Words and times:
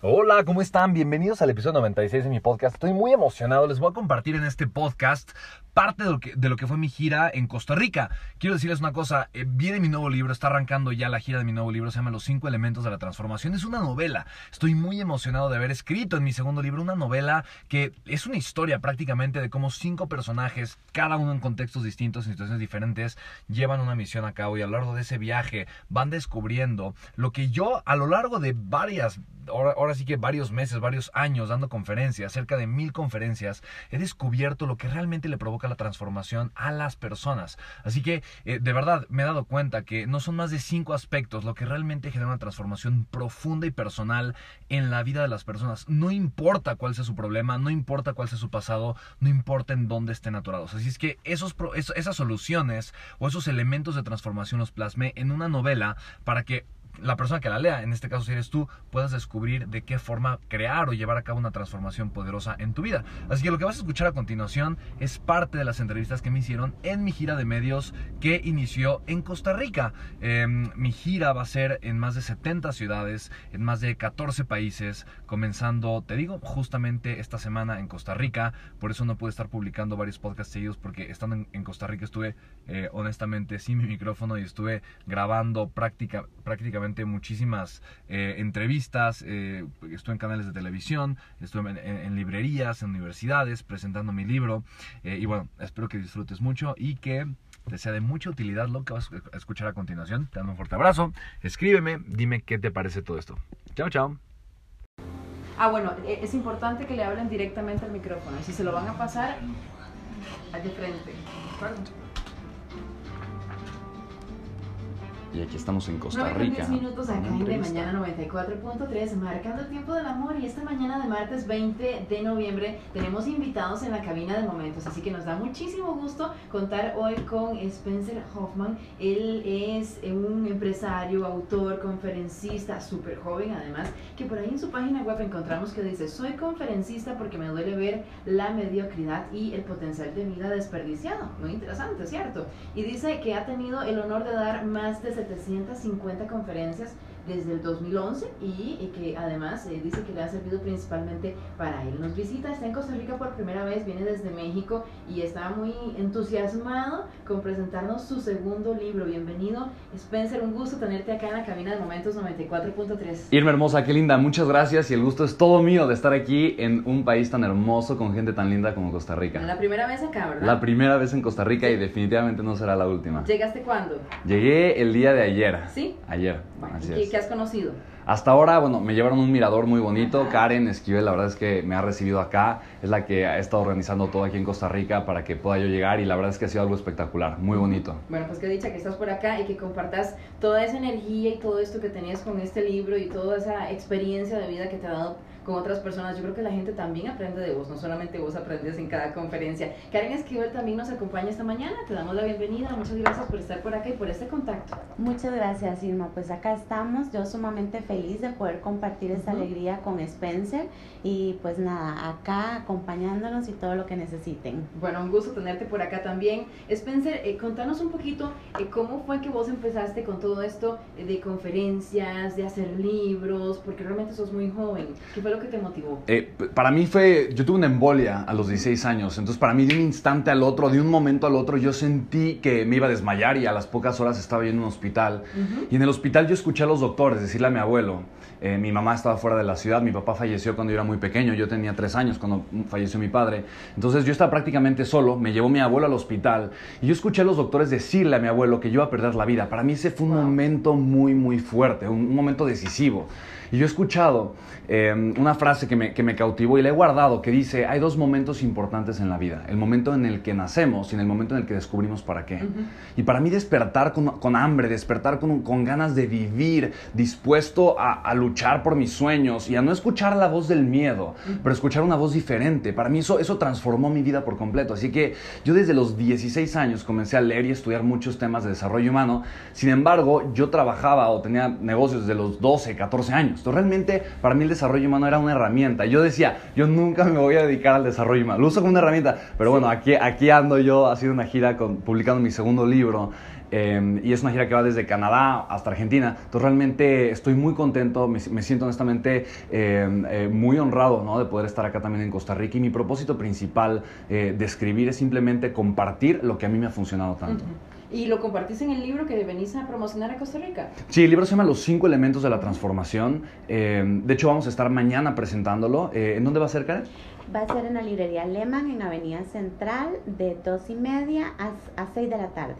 Hola, 0.00 0.44
¿cómo 0.44 0.62
están? 0.62 0.94
Bienvenidos 0.94 1.42
al 1.42 1.50
episodio 1.50 1.80
96 1.80 2.22
de 2.22 2.30
mi 2.30 2.38
podcast. 2.38 2.74
Estoy 2.74 2.92
muy 2.92 3.12
emocionado. 3.12 3.66
Les 3.66 3.80
voy 3.80 3.90
a 3.90 3.94
compartir 3.94 4.36
en 4.36 4.44
este 4.44 4.68
podcast 4.68 5.32
parte 5.74 6.04
de 6.04 6.10
lo 6.10 6.20
que, 6.20 6.34
de 6.36 6.48
lo 6.48 6.56
que 6.56 6.66
fue 6.68 6.76
mi 6.76 6.88
gira 6.88 7.30
en 7.32 7.46
Costa 7.48 7.74
Rica. 7.74 8.10
Quiero 8.38 8.54
decirles 8.54 8.78
una 8.78 8.92
cosa, 8.92 9.28
eh, 9.32 9.44
viene 9.46 9.78
mi 9.80 9.88
nuevo 9.88 10.08
libro, 10.10 10.32
está 10.32 10.48
arrancando 10.48 10.92
ya 10.92 11.08
la 11.08 11.18
gira 11.18 11.38
de 11.38 11.44
mi 11.44 11.52
nuevo 11.52 11.70
libro, 11.72 11.90
se 11.90 11.98
llama 11.98 12.10
Los 12.10 12.24
cinco 12.24 12.46
elementos 12.46 12.84
de 12.84 12.90
la 12.90 12.98
transformación. 12.98 13.54
Es 13.54 13.64
una 13.64 13.78
novela. 13.80 14.26
Estoy 14.52 14.76
muy 14.76 15.00
emocionado 15.00 15.48
de 15.50 15.56
haber 15.56 15.72
escrito 15.72 16.16
en 16.16 16.22
mi 16.22 16.32
segundo 16.32 16.62
libro 16.62 16.82
una 16.82 16.94
novela 16.94 17.44
que 17.68 17.92
es 18.06 18.26
una 18.26 18.36
historia 18.36 18.78
prácticamente 18.78 19.40
de 19.40 19.50
cómo 19.50 19.70
cinco 19.70 20.08
personajes, 20.08 20.78
cada 20.92 21.16
uno 21.16 21.32
en 21.32 21.40
contextos 21.40 21.82
distintos, 21.82 22.26
en 22.26 22.32
situaciones 22.32 22.60
diferentes, 22.60 23.18
llevan 23.48 23.80
una 23.80 23.94
misión 23.96 24.24
a 24.24 24.32
cabo 24.32 24.56
y 24.56 24.62
a 24.62 24.66
lo 24.66 24.72
largo 24.72 24.94
de 24.94 25.02
ese 25.02 25.18
viaje 25.18 25.66
van 25.88 26.10
descubriendo 26.10 26.94
lo 27.16 27.32
que 27.32 27.50
yo 27.50 27.82
a 27.84 27.96
lo 27.96 28.06
largo 28.06 28.40
de 28.40 28.54
varias, 28.56 29.20
ahora, 29.48 29.87
ahora 29.88 30.04
que 30.04 30.16
varios 30.16 30.52
meses, 30.52 30.80
varios 30.80 31.10
años 31.14 31.48
dando 31.48 31.68
conferencias, 31.68 32.32
cerca 32.32 32.56
de 32.56 32.66
mil 32.66 32.92
conferencias, 32.92 33.62
he 33.90 33.98
descubierto 33.98 34.66
lo 34.66 34.76
que 34.76 34.88
realmente 34.88 35.28
le 35.28 35.38
provoca 35.38 35.68
la 35.68 35.76
transformación 35.76 36.52
a 36.54 36.72
las 36.72 36.96
personas. 36.96 37.58
Así 37.84 38.02
que 38.02 38.22
eh, 38.44 38.58
de 38.60 38.72
verdad 38.72 39.06
me 39.08 39.22
he 39.22 39.26
dado 39.26 39.44
cuenta 39.44 39.82
que 39.82 40.06
no 40.06 40.20
son 40.20 40.36
más 40.36 40.50
de 40.50 40.58
cinco 40.58 40.92
aspectos 40.92 41.44
lo 41.44 41.54
que 41.54 41.64
realmente 41.64 42.10
genera 42.10 42.28
una 42.28 42.38
transformación 42.38 43.06
profunda 43.10 43.66
y 43.66 43.70
personal 43.70 44.36
en 44.68 44.90
la 44.90 45.02
vida 45.02 45.22
de 45.22 45.28
las 45.28 45.44
personas. 45.44 45.88
No 45.88 46.10
importa 46.10 46.76
cuál 46.76 46.94
sea 46.94 47.04
su 47.04 47.14
problema, 47.14 47.56
no 47.56 47.70
importa 47.70 48.12
cuál 48.12 48.28
sea 48.28 48.38
su 48.38 48.50
pasado, 48.50 48.94
no 49.20 49.28
importa 49.28 49.72
en 49.72 49.88
dónde 49.88 50.12
estén 50.12 50.34
atorados. 50.34 50.74
Así 50.74 50.88
es 50.88 50.98
que 50.98 51.18
esos, 51.24 51.56
esas 51.94 52.16
soluciones 52.16 52.92
o 53.18 53.28
esos 53.28 53.48
elementos 53.48 53.94
de 53.94 54.02
transformación 54.02 54.60
los 54.60 54.70
plasmé 54.70 55.12
en 55.16 55.32
una 55.32 55.48
novela 55.48 55.96
para 56.24 56.42
que 56.42 56.66
la 57.02 57.16
persona 57.16 57.40
que 57.40 57.48
la 57.48 57.58
lea, 57.58 57.82
en 57.82 57.92
este 57.92 58.08
caso 58.08 58.24
si 58.24 58.32
eres 58.32 58.50
tú, 58.50 58.68
puedas 58.90 59.10
descubrir 59.10 59.68
de 59.68 59.82
qué 59.82 59.98
forma 59.98 60.38
crear 60.48 60.88
o 60.88 60.92
llevar 60.92 61.16
a 61.16 61.22
cabo 61.22 61.38
una 61.38 61.50
transformación 61.50 62.10
poderosa 62.10 62.56
en 62.58 62.74
tu 62.74 62.82
vida. 62.82 63.04
Así 63.28 63.42
que 63.42 63.50
lo 63.50 63.58
que 63.58 63.64
vas 63.64 63.76
a 63.76 63.80
escuchar 63.80 64.08
a 64.08 64.12
continuación 64.12 64.78
es 65.00 65.18
parte 65.18 65.58
de 65.58 65.64
las 65.64 65.80
entrevistas 65.80 66.22
que 66.22 66.30
me 66.30 66.40
hicieron 66.40 66.74
en 66.82 67.04
mi 67.04 67.12
gira 67.12 67.36
de 67.36 67.44
medios 67.44 67.94
que 68.20 68.40
inició 68.44 69.02
en 69.06 69.22
Costa 69.22 69.52
Rica. 69.52 69.92
Em, 70.20 70.70
mi 70.74 70.92
gira 70.92 71.32
va 71.32 71.42
a 71.42 71.46
ser 71.46 71.78
en 71.82 71.98
más 71.98 72.14
de 72.14 72.22
70 72.22 72.72
ciudades, 72.72 73.30
en 73.52 73.62
más 73.62 73.80
de 73.80 73.96
14 73.96 74.44
países, 74.44 75.06
comenzando, 75.26 76.02
te 76.02 76.16
digo, 76.16 76.38
justamente 76.42 77.20
esta 77.20 77.38
semana 77.38 77.80
en 77.80 77.88
Costa 77.88 78.14
Rica. 78.14 78.52
Por 78.78 78.90
eso 78.90 79.04
no 79.04 79.16
pude 79.16 79.30
estar 79.30 79.48
publicando 79.48 79.96
varios 79.96 80.18
podcasts 80.18 80.52
seguidos 80.52 80.76
porque 80.76 81.10
estando 81.10 81.46
en, 81.52 81.64
Costa 81.64 81.86
Rica 81.86 82.06
estuve 82.06 82.34
eh, 82.66 82.88
honestamente 82.92 83.58
sin 83.58 83.76
mi 83.76 83.84
micrófono 83.84 84.38
y 84.38 84.42
estuve 84.42 84.82
grabando 85.06 85.68
práctica, 85.68 86.24
prácticamente 86.44 86.87
muchísimas 87.04 87.82
eh, 88.08 88.36
entrevistas, 88.38 89.24
eh, 89.26 89.64
estuve 89.90 90.14
en 90.14 90.18
canales 90.18 90.46
de 90.46 90.52
televisión, 90.52 91.18
estuve 91.40 91.70
en, 91.70 92.16
librerías, 92.16 92.82
en 92.82 92.90
universidades, 92.90 93.62
presentando 93.62 94.12
mi 94.12 94.24
libro. 94.24 94.64
Eh, 95.04 95.18
y 95.20 95.26
bueno, 95.26 95.48
espero 95.58 95.88
que 95.88 95.98
disfrutes 95.98 96.40
mucho 96.40 96.74
y 96.76 96.96
que 96.96 97.26
te 97.68 97.78
sea 97.78 97.92
de 97.92 98.00
mucha 98.00 98.30
utilidad 98.30 98.68
lo 98.68 98.84
que 98.84 98.94
vas 98.94 99.10
a 99.32 99.36
escuchar 99.36 99.68
a 99.68 99.72
continuación. 99.72 100.28
Te 100.32 100.38
mando 100.38 100.52
un 100.52 100.56
fuerte 100.56 100.74
abrazo, 100.74 101.12
escríbeme, 101.42 102.00
dime 102.06 102.42
qué 102.42 102.58
te 102.58 102.70
parece 102.70 103.02
todo 103.02 103.18
esto. 103.18 103.38
Chao, 103.74 103.90
chao. 103.90 104.18
Ah, 105.58 105.68
bueno, 105.68 105.92
e, 106.06 106.20
es 106.22 106.34
importante 106.34 106.86
que 106.86 106.94
le 106.94 107.04
hablen 107.04 107.28
directamente 107.28 107.84
al 107.84 107.92
micrófono. 107.92 108.38
Si 108.42 108.52
se 108.52 108.64
lo 108.64 108.72
van 108.72 108.88
a 108.88 108.96
pasar, 108.96 109.38
al 110.52 110.62
de 110.62 110.70
frente. 110.70 111.12
Y 115.34 115.42
aquí 115.42 115.56
estamos 115.56 115.86
en 115.90 115.98
Costa 115.98 116.32
Rica. 116.32 116.66
10 116.66 116.70
minutos 116.70 117.10
acá 117.10 117.26
en 117.26 117.44
De 117.44 117.58
Mañana 117.58 118.00
94.3, 118.00 119.14
marcando 119.16 119.62
el 119.62 119.68
tiempo 119.68 119.92
del 119.92 120.06
amor. 120.06 120.36
Y 120.40 120.46
esta 120.46 120.64
mañana 120.64 120.98
de 120.98 121.06
martes 121.06 121.46
20 121.46 122.06
de 122.08 122.22
noviembre 122.22 122.80
tenemos 122.94 123.26
invitados 123.26 123.82
en 123.82 123.90
la 123.90 124.00
cabina 124.00 124.38
de 124.38 124.46
momentos. 124.46 124.86
Así 124.86 125.02
que 125.02 125.10
nos 125.10 125.26
da 125.26 125.36
muchísimo 125.36 125.92
gusto 125.94 126.32
contar 126.50 126.94
hoy 126.96 127.14
con 127.28 127.58
Spencer 127.58 128.22
Hoffman. 128.34 128.78
Él 128.98 129.42
es 129.44 130.00
un 130.04 130.46
empresario, 130.46 131.26
autor, 131.26 131.80
conferencista, 131.80 132.80
súper 132.80 133.18
joven 133.18 133.52
además, 133.52 133.90
que 134.16 134.24
por 134.24 134.38
ahí 134.38 134.48
en 134.48 134.58
su 134.58 134.70
página 134.70 135.02
web 135.02 135.20
encontramos 135.20 135.72
que 135.72 135.82
dice, 135.82 136.08
soy 136.08 136.32
conferencista 136.32 137.18
porque 137.18 137.36
me 137.36 137.48
duele 137.48 137.76
ver 137.76 138.04
la 138.24 138.50
mediocridad 138.50 139.30
y 139.30 139.52
el 139.52 139.60
potencial 139.62 140.14
de 140.14 140.24
vida 140.24 140.48
desperdiciado. 140.48 141.28
Muy 141.38 141.52
interesante, 141.52 142.06
¿cierto? 142.06 142.46
Y 142.74 142.82
dice 142.82 143.20
que 143.20 143.34
ha 143.34 143.44
tenido 143.44 143.82
el 143.82 143.98
honor 143.98 144.24
de 144.24 144.32
dar 144.32 144.64
más 144.64 145.02
de 145.02 145.17
750 145.26 146.26
conferencias 146.28 146.90
desde 147.28 147.52
el 147.52 147.62
2011 147.62 148.26
y, 148.40 148.90
que 148.94 149.16
además 149.16 149.66
eh, 149.66 149.80
dice 149.84 150.02
que 150.02 150.12
le 150.12 150.22
ha 150.22 150.28
servido 150.28 150.60
principalmente 150.60 151.36
para 151.56 151.82
él. 151.82 152.00
Nos 152.00 152.16
visita, 152.16 152.50
está 152.50 152.66
en 152.66 152.72
Costa 152.72 152.94
Rica 152.94 153.16
por 153.16 153.34
primera 153.34 153.64
vez, 153.64 153.84
viene 153.84 154.02
desde 154.02 154.30
México 154.30 154.84
y 155.08 155.20
está 155.20 155.50
muy 155.50 155.74
entusiasmado 155.98 157.04
con 157.26 157.42
presentarnos 157.42 158.02
su 158.02 158.20
segundo 158.20 158.74
libro. 158.74 159.04
Bienvenido, 159.04 159.68
Spencer, 159.94 160.42
un 160.42 160.54
gusto 160.54 160.78
tenerte 160.78 161.12
acá 161.12 161.28
en 161.28 161.34
la 161.34 161.44
cabina 161.44 161.74
de 161.74 161.80
Momentos 161.80 162.16
94.3. 162.16 163.26
Irma 163.30 163.50
hermosa, 163.50 163.84
qué 163.84 163.92
linda, 163.92 164.16
muchas 164.16 164.48
gracias 164.48 164.90
y 164.90 164.94
el 164.94 165.02
gusto 165.02 165.24
es 165.24 165.36
todo 165.36 165.62
mío 165.62 165.86
de 165.86 165.94
estar 165.94 166.14
aquí 166.14 166.56
en 166.58 166.82
un 166.86 167.04
país 167.04 167.30
tan 167.30 167.44
hermoso 167.44 167.98
con 167.98 168.14
gente 168.14 168.32
tan 168.32 168.48
linda 168.48 168.74
como 168.74 168.90
Costa 168.90 169.14
Rica. 169.14 169.40
La 169.42 169.58
primera 169.58 169.86
vez 169.86 170.02
acá, 170.02 170.30
¿verdad? 170.30 170.46
La 170.46 170.60
primera 170.60 170.96
vez 170.96 171.12
en 171.12 171.20
Costa 171.20 171.44
Rica 171.44 171.68
y 171.68 171.76
definitivamente 171.76 172.42
no 172.42 172.56
será 172.56 172.74
la 172.74 172.88
última. 172.88 173.24
¿Llegaste 173.24 173.60
cuándo? 173.60 174.00
Llegué 174.24 174.80
el 174.80 174.94
día 174.94 175.12
de 175.12 175.22
ayer. 175.22 175.58
¿Sí? 175.68 175.96
Ayer. 176.08 176.40
así 176.72 176.92
es 176.94 177.17
has 177.18 177.26
conocido? 177.26 177.72
Hasta 178.06 178.30
ahora, 178.30 178.58
bueno, 178.58 178.80
me 178.80 178.94
llevaron 178.94 179.18
un 179.18 179.30
mirador 179.30 179.66
muy 179.66 179.80
bonito. 179.80 180.28
Karen 180.30 180.66
Esquivel, 180.66 181.04
la 181.04 181.10
verdad 181.10 181.26
es 181.26 181.36
que 181.36 181.62
me 181.62 181.74
ha 181.74 181.82
recibido 181.82 182.20
acá. 182.20 182.62
Es 182.82 182.88
la 182.88 183.04
que 183.04 183.26
ha 183.26 183.38
estado 183.38 183.62
organizando 183.62 184.06
todo 184.06 184.24
aquí 184.24 184.38
en 184.38 184.44
Costa 184.44 184.66
Rica 184.66 185.04
para 185.04 185.24
que 185.24 185.36
pueda 185.36 185.58
yo 185.58 185.66
llegar 185.66 186.00
y 186.00 186.06
la 186.06 186.16
verdad 186.16 186.30
es 186.30 186.38
que 186.38 186.46
ha 186.46 186.48
sido 186.48 186.62
algo 186.62 186.74
espectacular, 186.74 187.38
muy 187.38 187.58
bonito. 187.58 187.96
Bueno, 188.08 188.26
pues 188.26 188.38
qué 188.38 188.46
dicha 188.46 188.70
que 188.70 188.78
estás 188.78 188.96
por 188.96 189.10
acá 189.10 189.38
y 189.40 189.44
que 189.44 189.58
compartas 189.58 190.14
toda 190.40 190.64
esa 190.64 190.78
energía 190.78 191.34
y 191.34 191.38
todo 191.38 191.58
esto 191.58 191.80
que 191.80 191.90
tenías 191.90 192.20
con 192.20 192.40
este 192.40 192.62
libro 192.62 192.96
y 192.96 193.08
toda 193.08 193.36
esa 193.36 193.70
experiencia 193.70 194.38
de 194.38 194.48
vida 194.48 194.70
que 194.70 194.78
te 194.78 194.86
ha 194.86 194.92
dado 194.92 195.16
con 195.48 195.56
otras 195.56 195.78
personas, 195.78 196.14
yo 196.14 196.22
creo 196.24 196.34
que 196.34 196.42
la 196.42 196.50
gente 196.50 196.72
también 196.72 197.08
aprende 197.08 197.40
de 197.40 197.54
vos, 197.54 197.70
no 197.70 197.78
solamente 197.78 198.18
vos 198.18 198.36
aprendes 198.36 198.76
en 198.76 198.86
cada 198.86 199.14
conferencia. 199.14 199.72
Karen 199.90 200.12
Esquivel 200.12 200.52
también 200.52 200.76
nos 200.76 200.90
acompaña 200.90 201.30
esta 201.30 201.42
mañana, 201.42 201.74
te 201.88 201.94
damos 201.94 202.14
la 202.14 202.24
bienvenida, 202.24 202.68
muchas 202.76 202.96
gracias 202.96 203.24
por 203.24 203.38
estar 203.38 203.62
por 203.62 203.74
acá 203.74 203.88
y 203.88 203.94
por 203.94 204.10
este 204.10 204.28
contacto. 204.28 204.76
Muchas 204.98 205.34
gracias 205.34 205.82
Irma, 205.82 206.10
pues 206.12 206.30
acá 206.30 206.52
estamos, 206.52 207.10
yo 207.12 207.24
sumamente 207.24 207.80
feliz 207.80 208.20
de 208.20 208.28
poder 208.28 208.60
compartir 208.60 209.10
esta 209.10 209.30
alegría 209.30 209.78
con 209.78 210.00
Spencer 210.00 210.66
y 211.02 211.38
pues 211.40 211.58
nada, 211.58 212.10
acá 212.10 212.56
acompañándonos 212.56 213.48
y 213.48 213.52
todo 213.52 213.74
lo 213.74 213.86
que 213.86 213.96
necesiten. 213.96 214.68
Bueno, 214.78 215.02
un 215.02 215.10
gusto 215.10 215.30
tenerte 215.30 215.64
por 215.64 215.80
acá 215.80 216.02
también. 216.02 216.44
Spencer, 216.68 217.22
eh, 217.24 217.38
contanos 217.38 217.80
un 217.80 217.90
poquito 217.90 218.32
eh, 218.58 218.66
cómo 218.66 219.02
fue 219.06 219.22
que 219.22 219.30
vos 219.30 219.48
empezaste 219.48 220.04
con 220.04 220.20
todo 220.20 220.42
esto 220.42 220.78
de 220.98 221.20
conferencias, 221.20 222.36
de 222.36 222.44
hacer 222.44 222.78
libros, 222.78 223.56
porque 223.64 223.82
realmente 223.82 224.12
sos 224.12 224.30
muy 224.30 224.50
joven. 224.50 224.88
¿Qué 225.14 225.22
fue 225.22 225.30
lo 225.30 225.37
que 225.40 225.48
te 225.48 225.58
motivó? 225.58 226.02
Eh, 226.06 226.30
para 226.54 226.70
mí 226.70 226.86
fue, 226.86 227.30
yo 227.34 227.44
tuve 227.44 227.58
una 227.58 227.66
embolia 227.66 228.22
a 228.22 228.34
los 228.34 228.48
16 228.48 228.84
años, 228.84 229.18
entonces 229.18 229.38
para 229.38 229.54
mí 229.54 229.66
de 229.66 229.74
un 229.74 229.80
instante 229.80 230.30
al 230.30 230.42
otro, 230.42 230.70
de 230.70 230.80
un 230.80 230.88
momento 230.88 231.26
al 231.26 231.36
otro, 231.36 231.56
yo 231.56 231.72
sentí 231.72 232.34
que 232.36 232.64
me 232.64 232.76
iba 232.76 232.86
a 232.86 232.90
desmayar 232.90 233.36
y 233.36 233.46
a 233.46 233.52
las 233.52 233.66
pocas 233.66 234.00
horas 234.00 234.18
estaba 234.18 234.44
yo 234.44 234.50
en 234.50 234.58
un 234.58 234.66
hospital. 234.66 235.22
Y 235.70 235.76
en 235.76 235.82
el 235.82 235.88
hospital 235.88 236.26
yo 236.26 236.34
escuché 236.34 236.64
a 236.64 236.66
los 236.66 236.80
doctores 236.80 237.20
decirle 237.20 237.46
a 237.46 237.50
mi 237.50 237.58
abuelo, 237.58 238.02
mi 238.40 238.70
mamá 238.70 238.94
estaba 238.94 239.16
fuera 239.16 239.36
de 239.36 239.42
la 239.42 239.56
ciudad, 239.56 239.82
mi 239.82 239.90
papá 239.90 240.14
falleció 240.14 240.54
cuando 240.54 240.72
yo 240.72 240.76
era 240.76 240.84
muy 240.84 240.98
pequeño, 240.98 241.34
yo 241.34 241.48
tenía 241.48 241.74
tres 241.74 241.96
años 241.96 242.18
cuando 242.18 242.44
falleció 242.68 243.00
mi 243.00 243.08
padre. 243.08 243.44
Entonces 243.74 244.04
yo 244.04 244.12
estaba 244.12 244.30
prácticamente 244.30 244.84
solo, 244.84 245.16
me 245.16 245.32
llevó 245.32 245.48
mi 245.48 245.60
abuelo 245.60 245.86
al 245.86 245.92
hospital 245.92 246.50
y 246.80 246.86
yo 246.86 246.92
escuché 246.92 247.22
a 247.22 247.24
los 247.24 247.36
doctores 247.36 247.70
decirle 247.70 248.16
a 248.16 248.18
mi 248.18 248.28
abuelo 248.28 248.60
que 248.60 248.70
yo 248.70 248.74
iba 248.74 248.84
a 248.84 248.90
perder 248.90 249.14
la 249.14 249.24
vida. 249.24 249.48
Para 249.48 249.62
mí 249.62 249.72
ese 249.72 249.90
fue 249.90 250.06
un 250.06 250.14
momento 250.14 250.74
muy, 250.74 251.14
muy 251.14 251.38
fuerte, 251.38 251.88
un, 251.88 252.06
un 252.06 252.14
momento 252.14 252.46
decisivo. 252.46 253.08
Y 253.50 253.58
yo 253.58 253.64
he 253.64 253.66
escuchado 253.66 254.34
eh, 254.68 254.92
una 255.16 255.34
frase 255.34 255.66
que 255.66 255.76
me, 255.76 255.94
que 255.94 256.02
me, 256.02 256.14
cautivó 256.14 256.58
y 256.58 256.62
la 256.62 256.68
he 256.68 256.72
guardado 256.72 257.22
que 257.22 257.30
dice, 257.30 257.66
hay 257.66 257.80
dos 257.80 257.96
momentos 257.96 258.42
importantes 258.42 259.00
en 259.00 259.08
la 259.08 259.16
vida, 259.16 259.44
el 259.48 259.56
momento 259.56 259.94
en 259.94 260.04
el 260.04 260.20
que 260.20 260.34
nacemos 260.34 260.92
y 260.92 260.96
en 260.96 261.00
el 261.00 261.06
momento 261.06 261.34
en 261.34 261.42
el 261.42 261.46
que 261.46 261.54
descubrimos 261.54 262.02
para 262.02 262.26
qué. 262.26 262.36
Uh 262.36 262.38
-huh. 262.38 262.66
Y 262.96 263.02
para 263.04 263.20
mí 263.20 263.30
despertar 263.30 263.92
con, 263.92 264.18
con 264.18 264.36
hambre, 264.36 264.68
despertar 264.68 265.18
con, 265.18 265.42
con, 265.42 265.64
ganas 265.64 265.94
de 265.94 266.06
vivir, 266.06 266.72
dispuesto 266.94 267.78
a, 267.80 267.94
a, 267.94 268.14
luchar 268.14 268.62
por 268.62 268.74
mis 268.74 268.92
sueños 268.92 269.48
y 269.48 269.56
a 269.56 269.62
no 269.62 269.72
escuchar 269.72 270.16
la 270.16 270.28
voz 270.28 270.48
del 270.48 270.64
miedo, 270.64 271.14
uh 271.26 271.30
-huh. 271.30 271.38
pero 271.42 271.52
escuchar 271.52 271.82
una 271.82 271.96
voz 271.96 272.12
diferente. 272.12 272.72
Para 272.72 272.88
mí 272.88 272.98
eso, 272.98 273.18
eso 273.18 273.38
transformó 273.38 273.90
mi 273.90 274.02
vida 274.02 274.24
por 274.24 274.36
completo. 274.36 274.74
Así 274.74 274.90
que 274.90 275.14
yo 275.44 275.54
desde 275.54 275.72
los 275.72 275.96
16 275.96 276.56
años 276.56 276.84
comencé 276.84 277.16
a 277.16 277.20
leer 277.20 277.46
y 277.46 277.50
estudiar 277.50 277.82
muchos 277.82 278.18
temas 278.18 278.44
de 278.44 278.50
desarrollo 278.50 278.90
humano. 278.90 279.22
Sin 279.52 279.70
embargo, 279.70 280.32
yo 280.34 280.50
trabajaba 280.50 281.08
o 281.10 281.20
tenía 281.22 281.48
negocios 281.48 282.02
desde 282.02 282.14
los 282.14 282.40
12, 282.40 282.76
14 282.76 283.12
años. 283.12 283.37
Entonces, 283.38 283.54
realmente 283.54 284.02
para 284.20 284.34
mí 284.34 284.44
el 284.44 284.50
desarrollo 284.50 284.86
humano 284.86 285.06
era 285.06 285.18
una 285.18 285.32
herramienta. 285.32 285.86
Yo 285.86 286.02
decía, 286.02 286.38
yo 286.54 286.66
nunca 286.66 287.04
me 287.04 287.18
voy 287.18 287.36
a 287.36 287.42
dedicar 287.46 287.74
al 287.74 287.84
desarrollo 287.84 288.24
humano. 288.24 288.40
Lo 288.40 288.48
uso 288.48 288.60
como 288.60 288.70
una 288.70 288.80
herramienta. 288.80 289.16
Pero 289.36 289.50
bueno, 289.50 289.68
aquí, 289.68 289.94
aquí 289.94 290.30
ando 290.30 290.58
yo 290.58 290.86
haciendo 290.86 291.14
una 291.14 291.24
gira 291.24 291.56
con, 291.56 291.76
publicando 291.76 292.20
mi 292.20 292.30
segundo 292.30 292.66
libro. 292.66 293.10
Eh, 293.50 294.00
y 294.04 294.12
es 294.12 294.22
una 294.22 294.30
gira 294.30 294.46
que 294.46 294.54
va 294.54 294.62
desde 294.62 294.86
Canadá 294.86 295.46
hasta 295.48 295.70
Argentina. 295.70 296.16
Entonces 296.18 296.42
realmente 296.42 297.10
estoy 297.10 297.34
muy 297.34 297.54
contento, 297.54 298.06
me, 298.08 298.20
me 298.30 298.42
siento 298.42 298.66
honestamente 298.66 299.26
eh, 299.50 300.04
eh, 300.10 300.28
muy 300.30 300.58
honrado 300.58 301.02
¿no? 301.02 301.18
de 301.18 301.24
poder 301.24 301.46
estar 301.46 301.64
acá 301.64 301.80
también 301.80 302.04
en 302.04 302.10
Costa 302.10 302.34
Rica. 302.34 302.58
Y 302.58 302.60
mi 302.60 302.70
propósito 302.70 303.16
principal 303.16 303.82
de 304.08 304.44
escribir 304.44 304.88
es 304.88 304.96
simplemente 304.96 305.52
compartir 305.52 306.20
lo 306.22 306.38
que 306.38 306.46
a 306.46 306.48
mí 306.48 306.58
me 306.58 306.66
ha 306.66 306.70
funcionado 306.70 307.14
tanto. 307.14 307.44
Uh 307.44 307.48
-huh. 307.48 307.77
¿Y 307.90 308.06
lo 308.06 308.20
compartís 308.20 308.60
en 308.60 308.70
el 308.70 308.82
libro 308.82 309.06
que 309.06 309.22
venís 309.24 309.56
a 309.56 309.66
promocionar 309.66 310.10
a 310.10 310.16
Costa 310.16 310.38
Rica? 310.38 310.68
Sí, 310.88 311.04
el 311.04 311.10
libro 311.10 311.24
se 311.24 311.30
llama 311.30 311.44
Los 311.44 311.60
cinco 311.60 311.86
elementos 311.86 312.22
de 312.22 312.28
la 312.28 312.38
transformación. 312.38 313.22
Eh, 313.48 313.82
de 314.04 314.14
hecho, 314.14 314.28
vamos 314.28 314.46
a 314.46 314.50
estar 314.50 314.68
mañana 314.68 315.14
presentándolo. 315.14 315.90
Eh, 315.94 316.14
¿En 316.16 316.24
dónde 316.24 316.38
va 316.38 316.46
a 316.46 316.50
ser, 316.50 316.66
Karen? 316.66 316.84
Va 317.34 317.40
a 317.40 317.46
ser 317.46 317.64
en 317.64 317.74
la 317.74 317.82
librería 317.82 318.26
Lehman, 318.26 318.70
en 318.70 318.82
Avenida 318.82 319.22
Central, 319.24 319.96
de 320.04 320.36
dos 320.44 320.68
y 320.68 320.74
media 320.74 321.32
a, 321.38 321.52
a 321.80 321.86
6 321.94 322.10
de 322.10 322.16
la 322.16 322.28
tarde. 322.28 322.56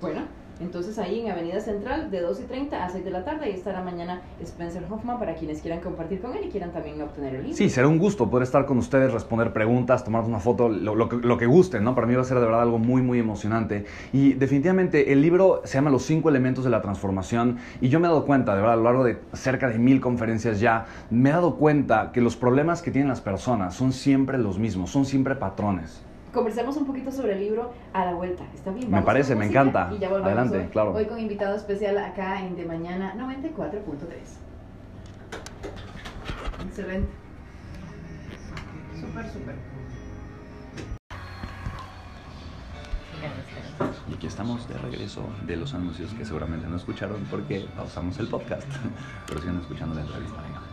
Bueno, 0.00 0.22
entonces 0.60 0.98
ahí 0.98 1.20
en 1.20 1.30
Avenida 1.30 1.60
Central 1.60 2.10
de 2.10 2.20
2 2.20 2.40
y 2.40 2.42
30 2.44 2.84
a 2.84 2.88
6 2.90 3.04
de 3.04 3.10
la 3.10 3.24
tarde 3.24 3.50
y 3.50 3.54
estará 3.54 3.82
mañana 3.82 4.22
Spencer 4.40 4.84
Hoffman 4.90 5.18
para 5.18 5.34
quienes 5.34 5.60
quieran 5.60 5.80
compartir 5.80 6.20
con 6.20 6.34
él 6.34 6.44
y 6.46 6.48
quieran 6.50 6.72
también 6.72 7.00
obtener 7.00 7.34
el 7.34 7.42
libro. 7.42 7.56
Sí, 7.56 7.70
será 7.70 7.88
un 7.88 7.98
gusto 7.98 8.30
poder 8.30 8.44
estar 8.44 8.66
con 8.66 8.78
ustedes, 8.78 9.12
responder 9.12 9.52
preguntas, 9.52 10.04
tomar 10.04 10.24
una 10.24 10.38
foto, 10.38 10.68
lo, 10.68 10.94
lo, 10.94 11.06
lo, 11.06 11.38
que 11.38 11.46
gusten, 11.46 11.84
¿no? 11.84 11.94
Para 11.94 12.06
mí 12.06 12.14
va 12.14 12.22
a 12.22 12.24
ser 12.24 12.38
de 12.38 12.44
verdad 12.44 12.62
algo 12.62 12.78
muy, 12.78 13.02
muy 13.02 13.18
emocionante. 13.18 13.84
Y 14.12 14.34
definitivamente 14.34 15.12
el 15.12 15.22
libro 15.22 15.62
se 15.64 15.74
llama 15.74 15.90
Los 15.90 16.04
cinco 16.04 16.28
elementos 16.28 16.64
de 16.64 16.70
la 16.70 16.82
transformación 16.82 17.58
y 17.80 17.88
yo 17.88 18.00
me 18.00 18.06
he 18.06 18.10
dado 18.10 18.24
cuenta, 18.24 18.54
de 18.54 18.60
verdad, 18.60 18.74
a 18.74 18.76
lo 18.76 18.84
largo 18.84 19.04
de 19.04 19.18
cerca 19.32 19.68
de 19.68 19.78
mil 19.78 20.00
conferencias 20.00 20.60
ya, 20.60 20.86
me 21.10 21.30
he 21.30 21.32
dado 21.32 21.56
cuenta 21.56 22.12
que 22.12 22.20
los 22.20 22.36
problemas 22.36 22.82
que 22.82 22.90
tienen 22.90 23.08
las 23.08 23.20
personas 23.20 23.74
son 23.74 23.92
siempre 23.92 24.38
los 24.38 24.58
mismos, 24.58 24.90
son 24.90 25.04
siempre 25.04 25.34
patrones 25.34 26.02
conversemos 26.32 26.76
un 26.76 26.86
poquito 26.86 27.12
sobre 27.12 27.34
el 27.34 27.40
libro 27.40 27.72
a 27.92 28.04
la 28.04 28.14
vuelta. 28.14 28.44
¿Está 28.54 28.70
bien? 28.70 28.90
Me 28.90 29.02
parece, 29.02 29.34
me 29.34 29.46
encanta. 29.46 29.90
Y 29.94 29.98
ya 29.98 30.08
volvemos 30.08 30.32
Adelante, 30.32 30.58
hoy, 30.58 30.66
claro. 30.68 30.94
Hoy 30.94 31.06
con 31.06 31.20
invitado 31.20 31.56
especial 31.56 31.98
acá 31.98 32.40
en 32.40 32.56
De 32.56 32.64
Mañana 32.64 33.14
94.3. 33.16 33.76
Excelente. 36.66 37.08
Súper, 38.98 39.28
súper. 39.30 39.54
Y 44.08 44.14
aquí 44.14 44.26
estamos 44.26 44.68
de 44.68 44.76
regreso 44.78 45.24
de 45.46 45.56
los 45.56 45.74
anuncios 45.74 46.12
que 46.14 46.24
seguramente 46.24 46.66
no 46.66 46.76
escucharon 46.76 47.24
porque 47.30 47.66
pausamos 47.76 48.18
el 48.18 48.28
podcast, 48.28 48.66
pero 49.26 49.40
siguen 49.40 49.60
escuchando 49.60 49.94
la 49.94 50.02
entrevista. 50.02 50.42
Venga. 50.42 50.71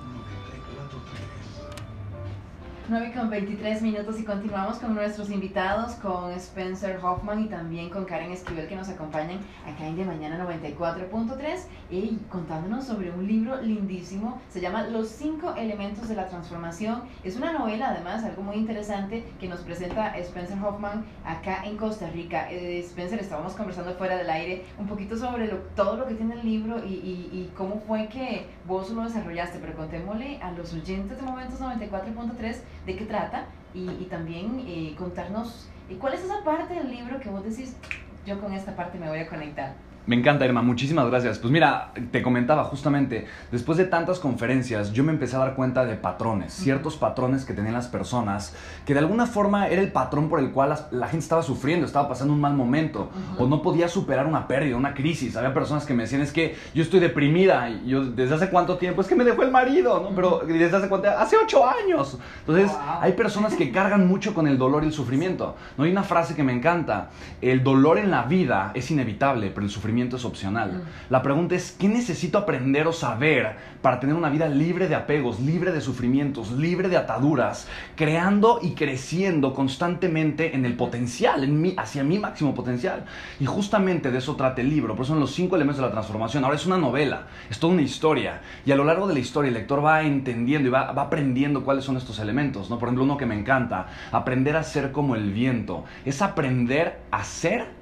9 2.89 3.13
con 3.13 3.29
23 3.29 3.83
minutos 3.83 4.19
y 4.19 4.23
continuamos 4.23 4.79
con 4.79 4.95
nuestros 4.95 5.29
invitados, 5.29 5.91
con 5.97 6.31
Spencer 6.31 6.99
Hoffman 7.03 7.43
y 7.43 7.47
también 7.47 7.91
con 7.91 8.05
Karen 8.05 8.31
Esquivel 8.31 8.67
que 8.67 8.75
nos 8.75 8.89
acompañan 8.89 9.37
acá 9.63 9.85
en 9.85 9.95
De 9.95 10.05
Mañana 10.05 10.43
94.3 10.43 11.65
y 11.91 12.17
contándonos 12.31 12.85
sobre 12.85 13.11
un 13.11 13.27
libro 13.27 13.61
lindísimo, 13.61 14.41
se 14.49 14.59
llama 14.59 14.87
Los 14.87 15.09
cinco 15.09 15.53
elementos 15.55 16.09
de 16.09 16.15
la 16.15 16.29
transformación. 16.29 17.03
Es 17.23 17.35
una 17.35 17.53
novela 17.53 17.89
además, 17.89 18.23
algo 18.23 18.41
muy 18.41 18.55
interesante 18.55 19.23
que 19.39 19.47
nos 19.47 19.59
presenta 19.59 20.17
Spencer 20.17 20.57
Hoffman 20.57 21.05
acá 21.23 21.63
en 21.65 21.77
Costa 21.77 22.09
Rica. 22.09 22.51
Eh, 22.51 22.79
Spencer, 22.79 23.19
estábamos 23.19 23.53
conversando 23.53 23.93
fuera 23.93 24.17
del 24.17 24.31
aire 24.31 24.65
un 24.79 24.87
poquito 24.87 25.15
sobre 25.15 25.45
lo, 25.45 25.57
todo 25.75 25.95
lo 25.95 26.07
que 26.07 26.15
tiene 26.15 26.33
el 26.33 26.43
libro 26.43 26.83
y, 26.83 26.93
y, 26.93 27.29
y 27.31 27.51
cómo 27.55 27.81
fue 27.81 28.07
que 28.07 28.47
vos 28.65 28.89
lo 28.89 29.03
desarrollaste, 29.03 29.59
pero 29.59 29.75
contémosle 29.75 30.41
a 30.41 30.51
los 30.53 30.73
oyentes 30.73 31.17
de 31.17 31.23
Momentos 31.23 31.61
94.3 31.61 32.57
de 32.89 32.95
qué 32.95 33.05
trata 33.05 33.45
y, 33.75 34.05
también 34.05 34.63
eh, 34.67 34.95
contarnos 34.97 35.69
eh, 35.89 35.97
cuál 35.99 36.15
es 36.15 36.23
esa 36.23 36.43
parte 36.43 36.73
del 36.73 36.89
libro 36.89 37.19
que 37.19 37.29
vos 37.29 37.43
decís, 37.43 37.75
yo 38.25 38.41
con 38.41 38.51
esta 38.53 38.75
parte 38.75 38.97
me 38.97 39.07
voy 39.07 39.19
a 39.19 39.29
conectar. 39.29 39.75
Me 40.09 40.15
encanta, 40.15 40.43
Irma, 40.43 40.63
muchísimas 40.63 41.07
gracias. 41.07 41.37
Pues 41.37 41.53
mira, 41.53 41.91
te 42.09 42.23
comentaba 42.23 42.63
justamente, 42.63 43.27
después 43.51 43.77
de 43.77 43.85
tantas 43.85 44.17
conferencias, 44.17 44.91
yo 44.91 45.03
me 45.03 45.11
empecé 45.11 45.35
a 45.35 45.39
dar 45.39 45.53
cuenta 45.53 45.85
de 45.85 45.97
patrones, 45.97 46.51
ciertos 46.51 46.95
patrones 46.95 47.45
que 47.45 47.53
tenían 47.53 47.75
las 47.75 47.89
personas, 47.89 48.55
que 48.87 48.95
de 48.95 49.01
alguna 49.01 49.27
forma 49.27 49.67
era 49.67 49.83
el 49.83 49.91
patrón 49.91 50.27
por 50.27 50.39
el 50.39 50.49
cual 50.49 50.69
la, 50.69 50.87
la 50.89 51.07
gente 51.09 51.25
estaba 51.25 51.43
sufriendo, 51.43 51.85
estaba 51.85 52.09
pasando 52.09 52.33
un 52.33 52.41
mal 52.41 52.55
momento, 52.55 53.11
uh 53.13 53.37
-huh. 53.37 53.43
o 53.43 53.47
no 53.47 53.61
podía 53.61 53.87
superar 53.87 54.25
una 54.25 54.47
pérdida, 54.47 54.75
una 54.77 54.95
crisis. 54.95 55.37
Había 55.37 55.53
personas 55.53 55.85
que 55.85 55.93
me 55.93 56.01
decían, 56.01 56.23
es 56.23 56.33
que 56.33 56.55
yo 56.73 56.81
estoy 56.81 56.99
deprimida, 56.99 57.69
y 57.69 57.89
yo, 57.89 58.03
¿desde 58.03 58.33
hace 58.33 58.49
cuánto 58.49 58.79
tiempo? 58.79 59.01
Es 59.01 59.07
que 59.07 59.15
me 59.15 59.23
dejó 59.23 59.43
el 59.43 59.51
marido, 59.51 59.99
¿no? 60.01 60.15
Pero, 60.15 60.41
¿desde 60.43 60.75
hace 60.75 60.89
cuánto? 60.89 61.07
Hace 61.07 61.35
ocho 61.37 61.63
años. 61.69 62.17
Entonces, 62.39 62.71
wow. 62.71 63.01
hay 63.01 63.11
personas 63.11 63.53
que 63.53 63.71
cargan 63.71 64.07
mucho 64.07 64.33
con 64.33 64.47
el 64.47 64.57
dolor 64.57 64.83
y 64.83 64.87
el 64.87 64.93
sufrimiento. 64.93 65.55
No 65.77 65.83
hay 65.83 65.91
una 65.91 66.01
frase 66.01 66.33
que 66.33 66.41
me 66.41 66.51
encanta, 66.51 67.11
el 67.41 67.63
dolor 67.63 67.99
en 67.99 68.09
la 68.09 68.23
vida 68.23 68.71
es 68.73 68.89
inevitable, 68.89 69.51
pero 69.53 69.67
el 69.67 69.71
sufrimiento 69.71 69.98
es 70.07 70.25
opcional. 70.25 70.83
La 71.09 71.21
pregunta 71.21 71.55
es, 71.55 71.71
¿qué 71.71 71.87
necesito 71.87 72.37
aprender 72.37 72.87
o 72.87 72.93
saber 72.93 73.55
para 73.81 73.99
tener 73.99 74.15
una 74.15 74.29
vida 74.29 74.47
libre 74.47 74.87
de 74.87 74.95
apegos, 74.95 75.39
libre 75.39 75.71
de 75.71 75.81
sufrimientos, 75.81 76.51
libre 76.51 76.89
de 76.89 76.97
ataduras, 76.97 77.67
creando 77.95 78.59
y 78.61 78.71
creciendo 78.71 79.53
constantemente 79.53 80.55
en 80.55 80.65
el 80.65 80.75
potencial, 80.75 81.43
en 81.43 81.61
mi, 81.61 81.73
hacia 81.77 82.03
mi 82.03 82.19
máximo 82.19 82.53
potencial? 82.53 83.05
Y 83.39 83.45
justamente 83.45 84.11
de 84.11 84.17
eso 84.17 84.35
trata 84.35 84.61
el 84.61 84.69
libro, 84.69 84.95
por 84.95 85.03
eso 85.03 85.13
son 85.13 85.19
los 85.19 85.33
cinco 85.33 85.55
elementos 85.55 85.81
de 85.81 85.87
la 85.87 85.91
transformación. 85.91 86.43
Ahora 86.43 86.55
es 86.55 86.65
una 86.65 86.77
novela, 86.77 87.27
es 87.49 87.59
toda 87.59 87.73
una 87.73 87.81
historia, 87.81 88.41
y 88.65 88.71
a 88.71 88.75
lo 88.75 88.83
largo 88.83 89.07
de 89.07 89.13
la 89.13 89.19
historia 89.19 89.49
el 89.49 89.55
lector 89.55 89.83
va 89.83 90.03
entendiendo 90.03 90.67
y 90.67 90.71
va, 90.71 90.91
va 90.91 91.03
aprendiendo 91.03 91.63
cuáles 91.63 91.83
son 91.85 91.97
estos 91.97 92.19
elementos. 92.19 92.69
¿no? 92.69 92.79
Por 92.79 92.87
ejemplo, 92.87 93.03
uno 93.03 93.17
que 93.17 93.25
me 93.25 93.37
encanta, 93.37 93.87
aprender 94.11 94.55
a 94.55 94.63
ser 94.63 94.91
como 94.91 95.15
el 95.15 95.31
viento, 95.31 95.85
es 96.05 96.21
aprender 96.21 96.99
a 97.11 97.23
ser 97.23 97.78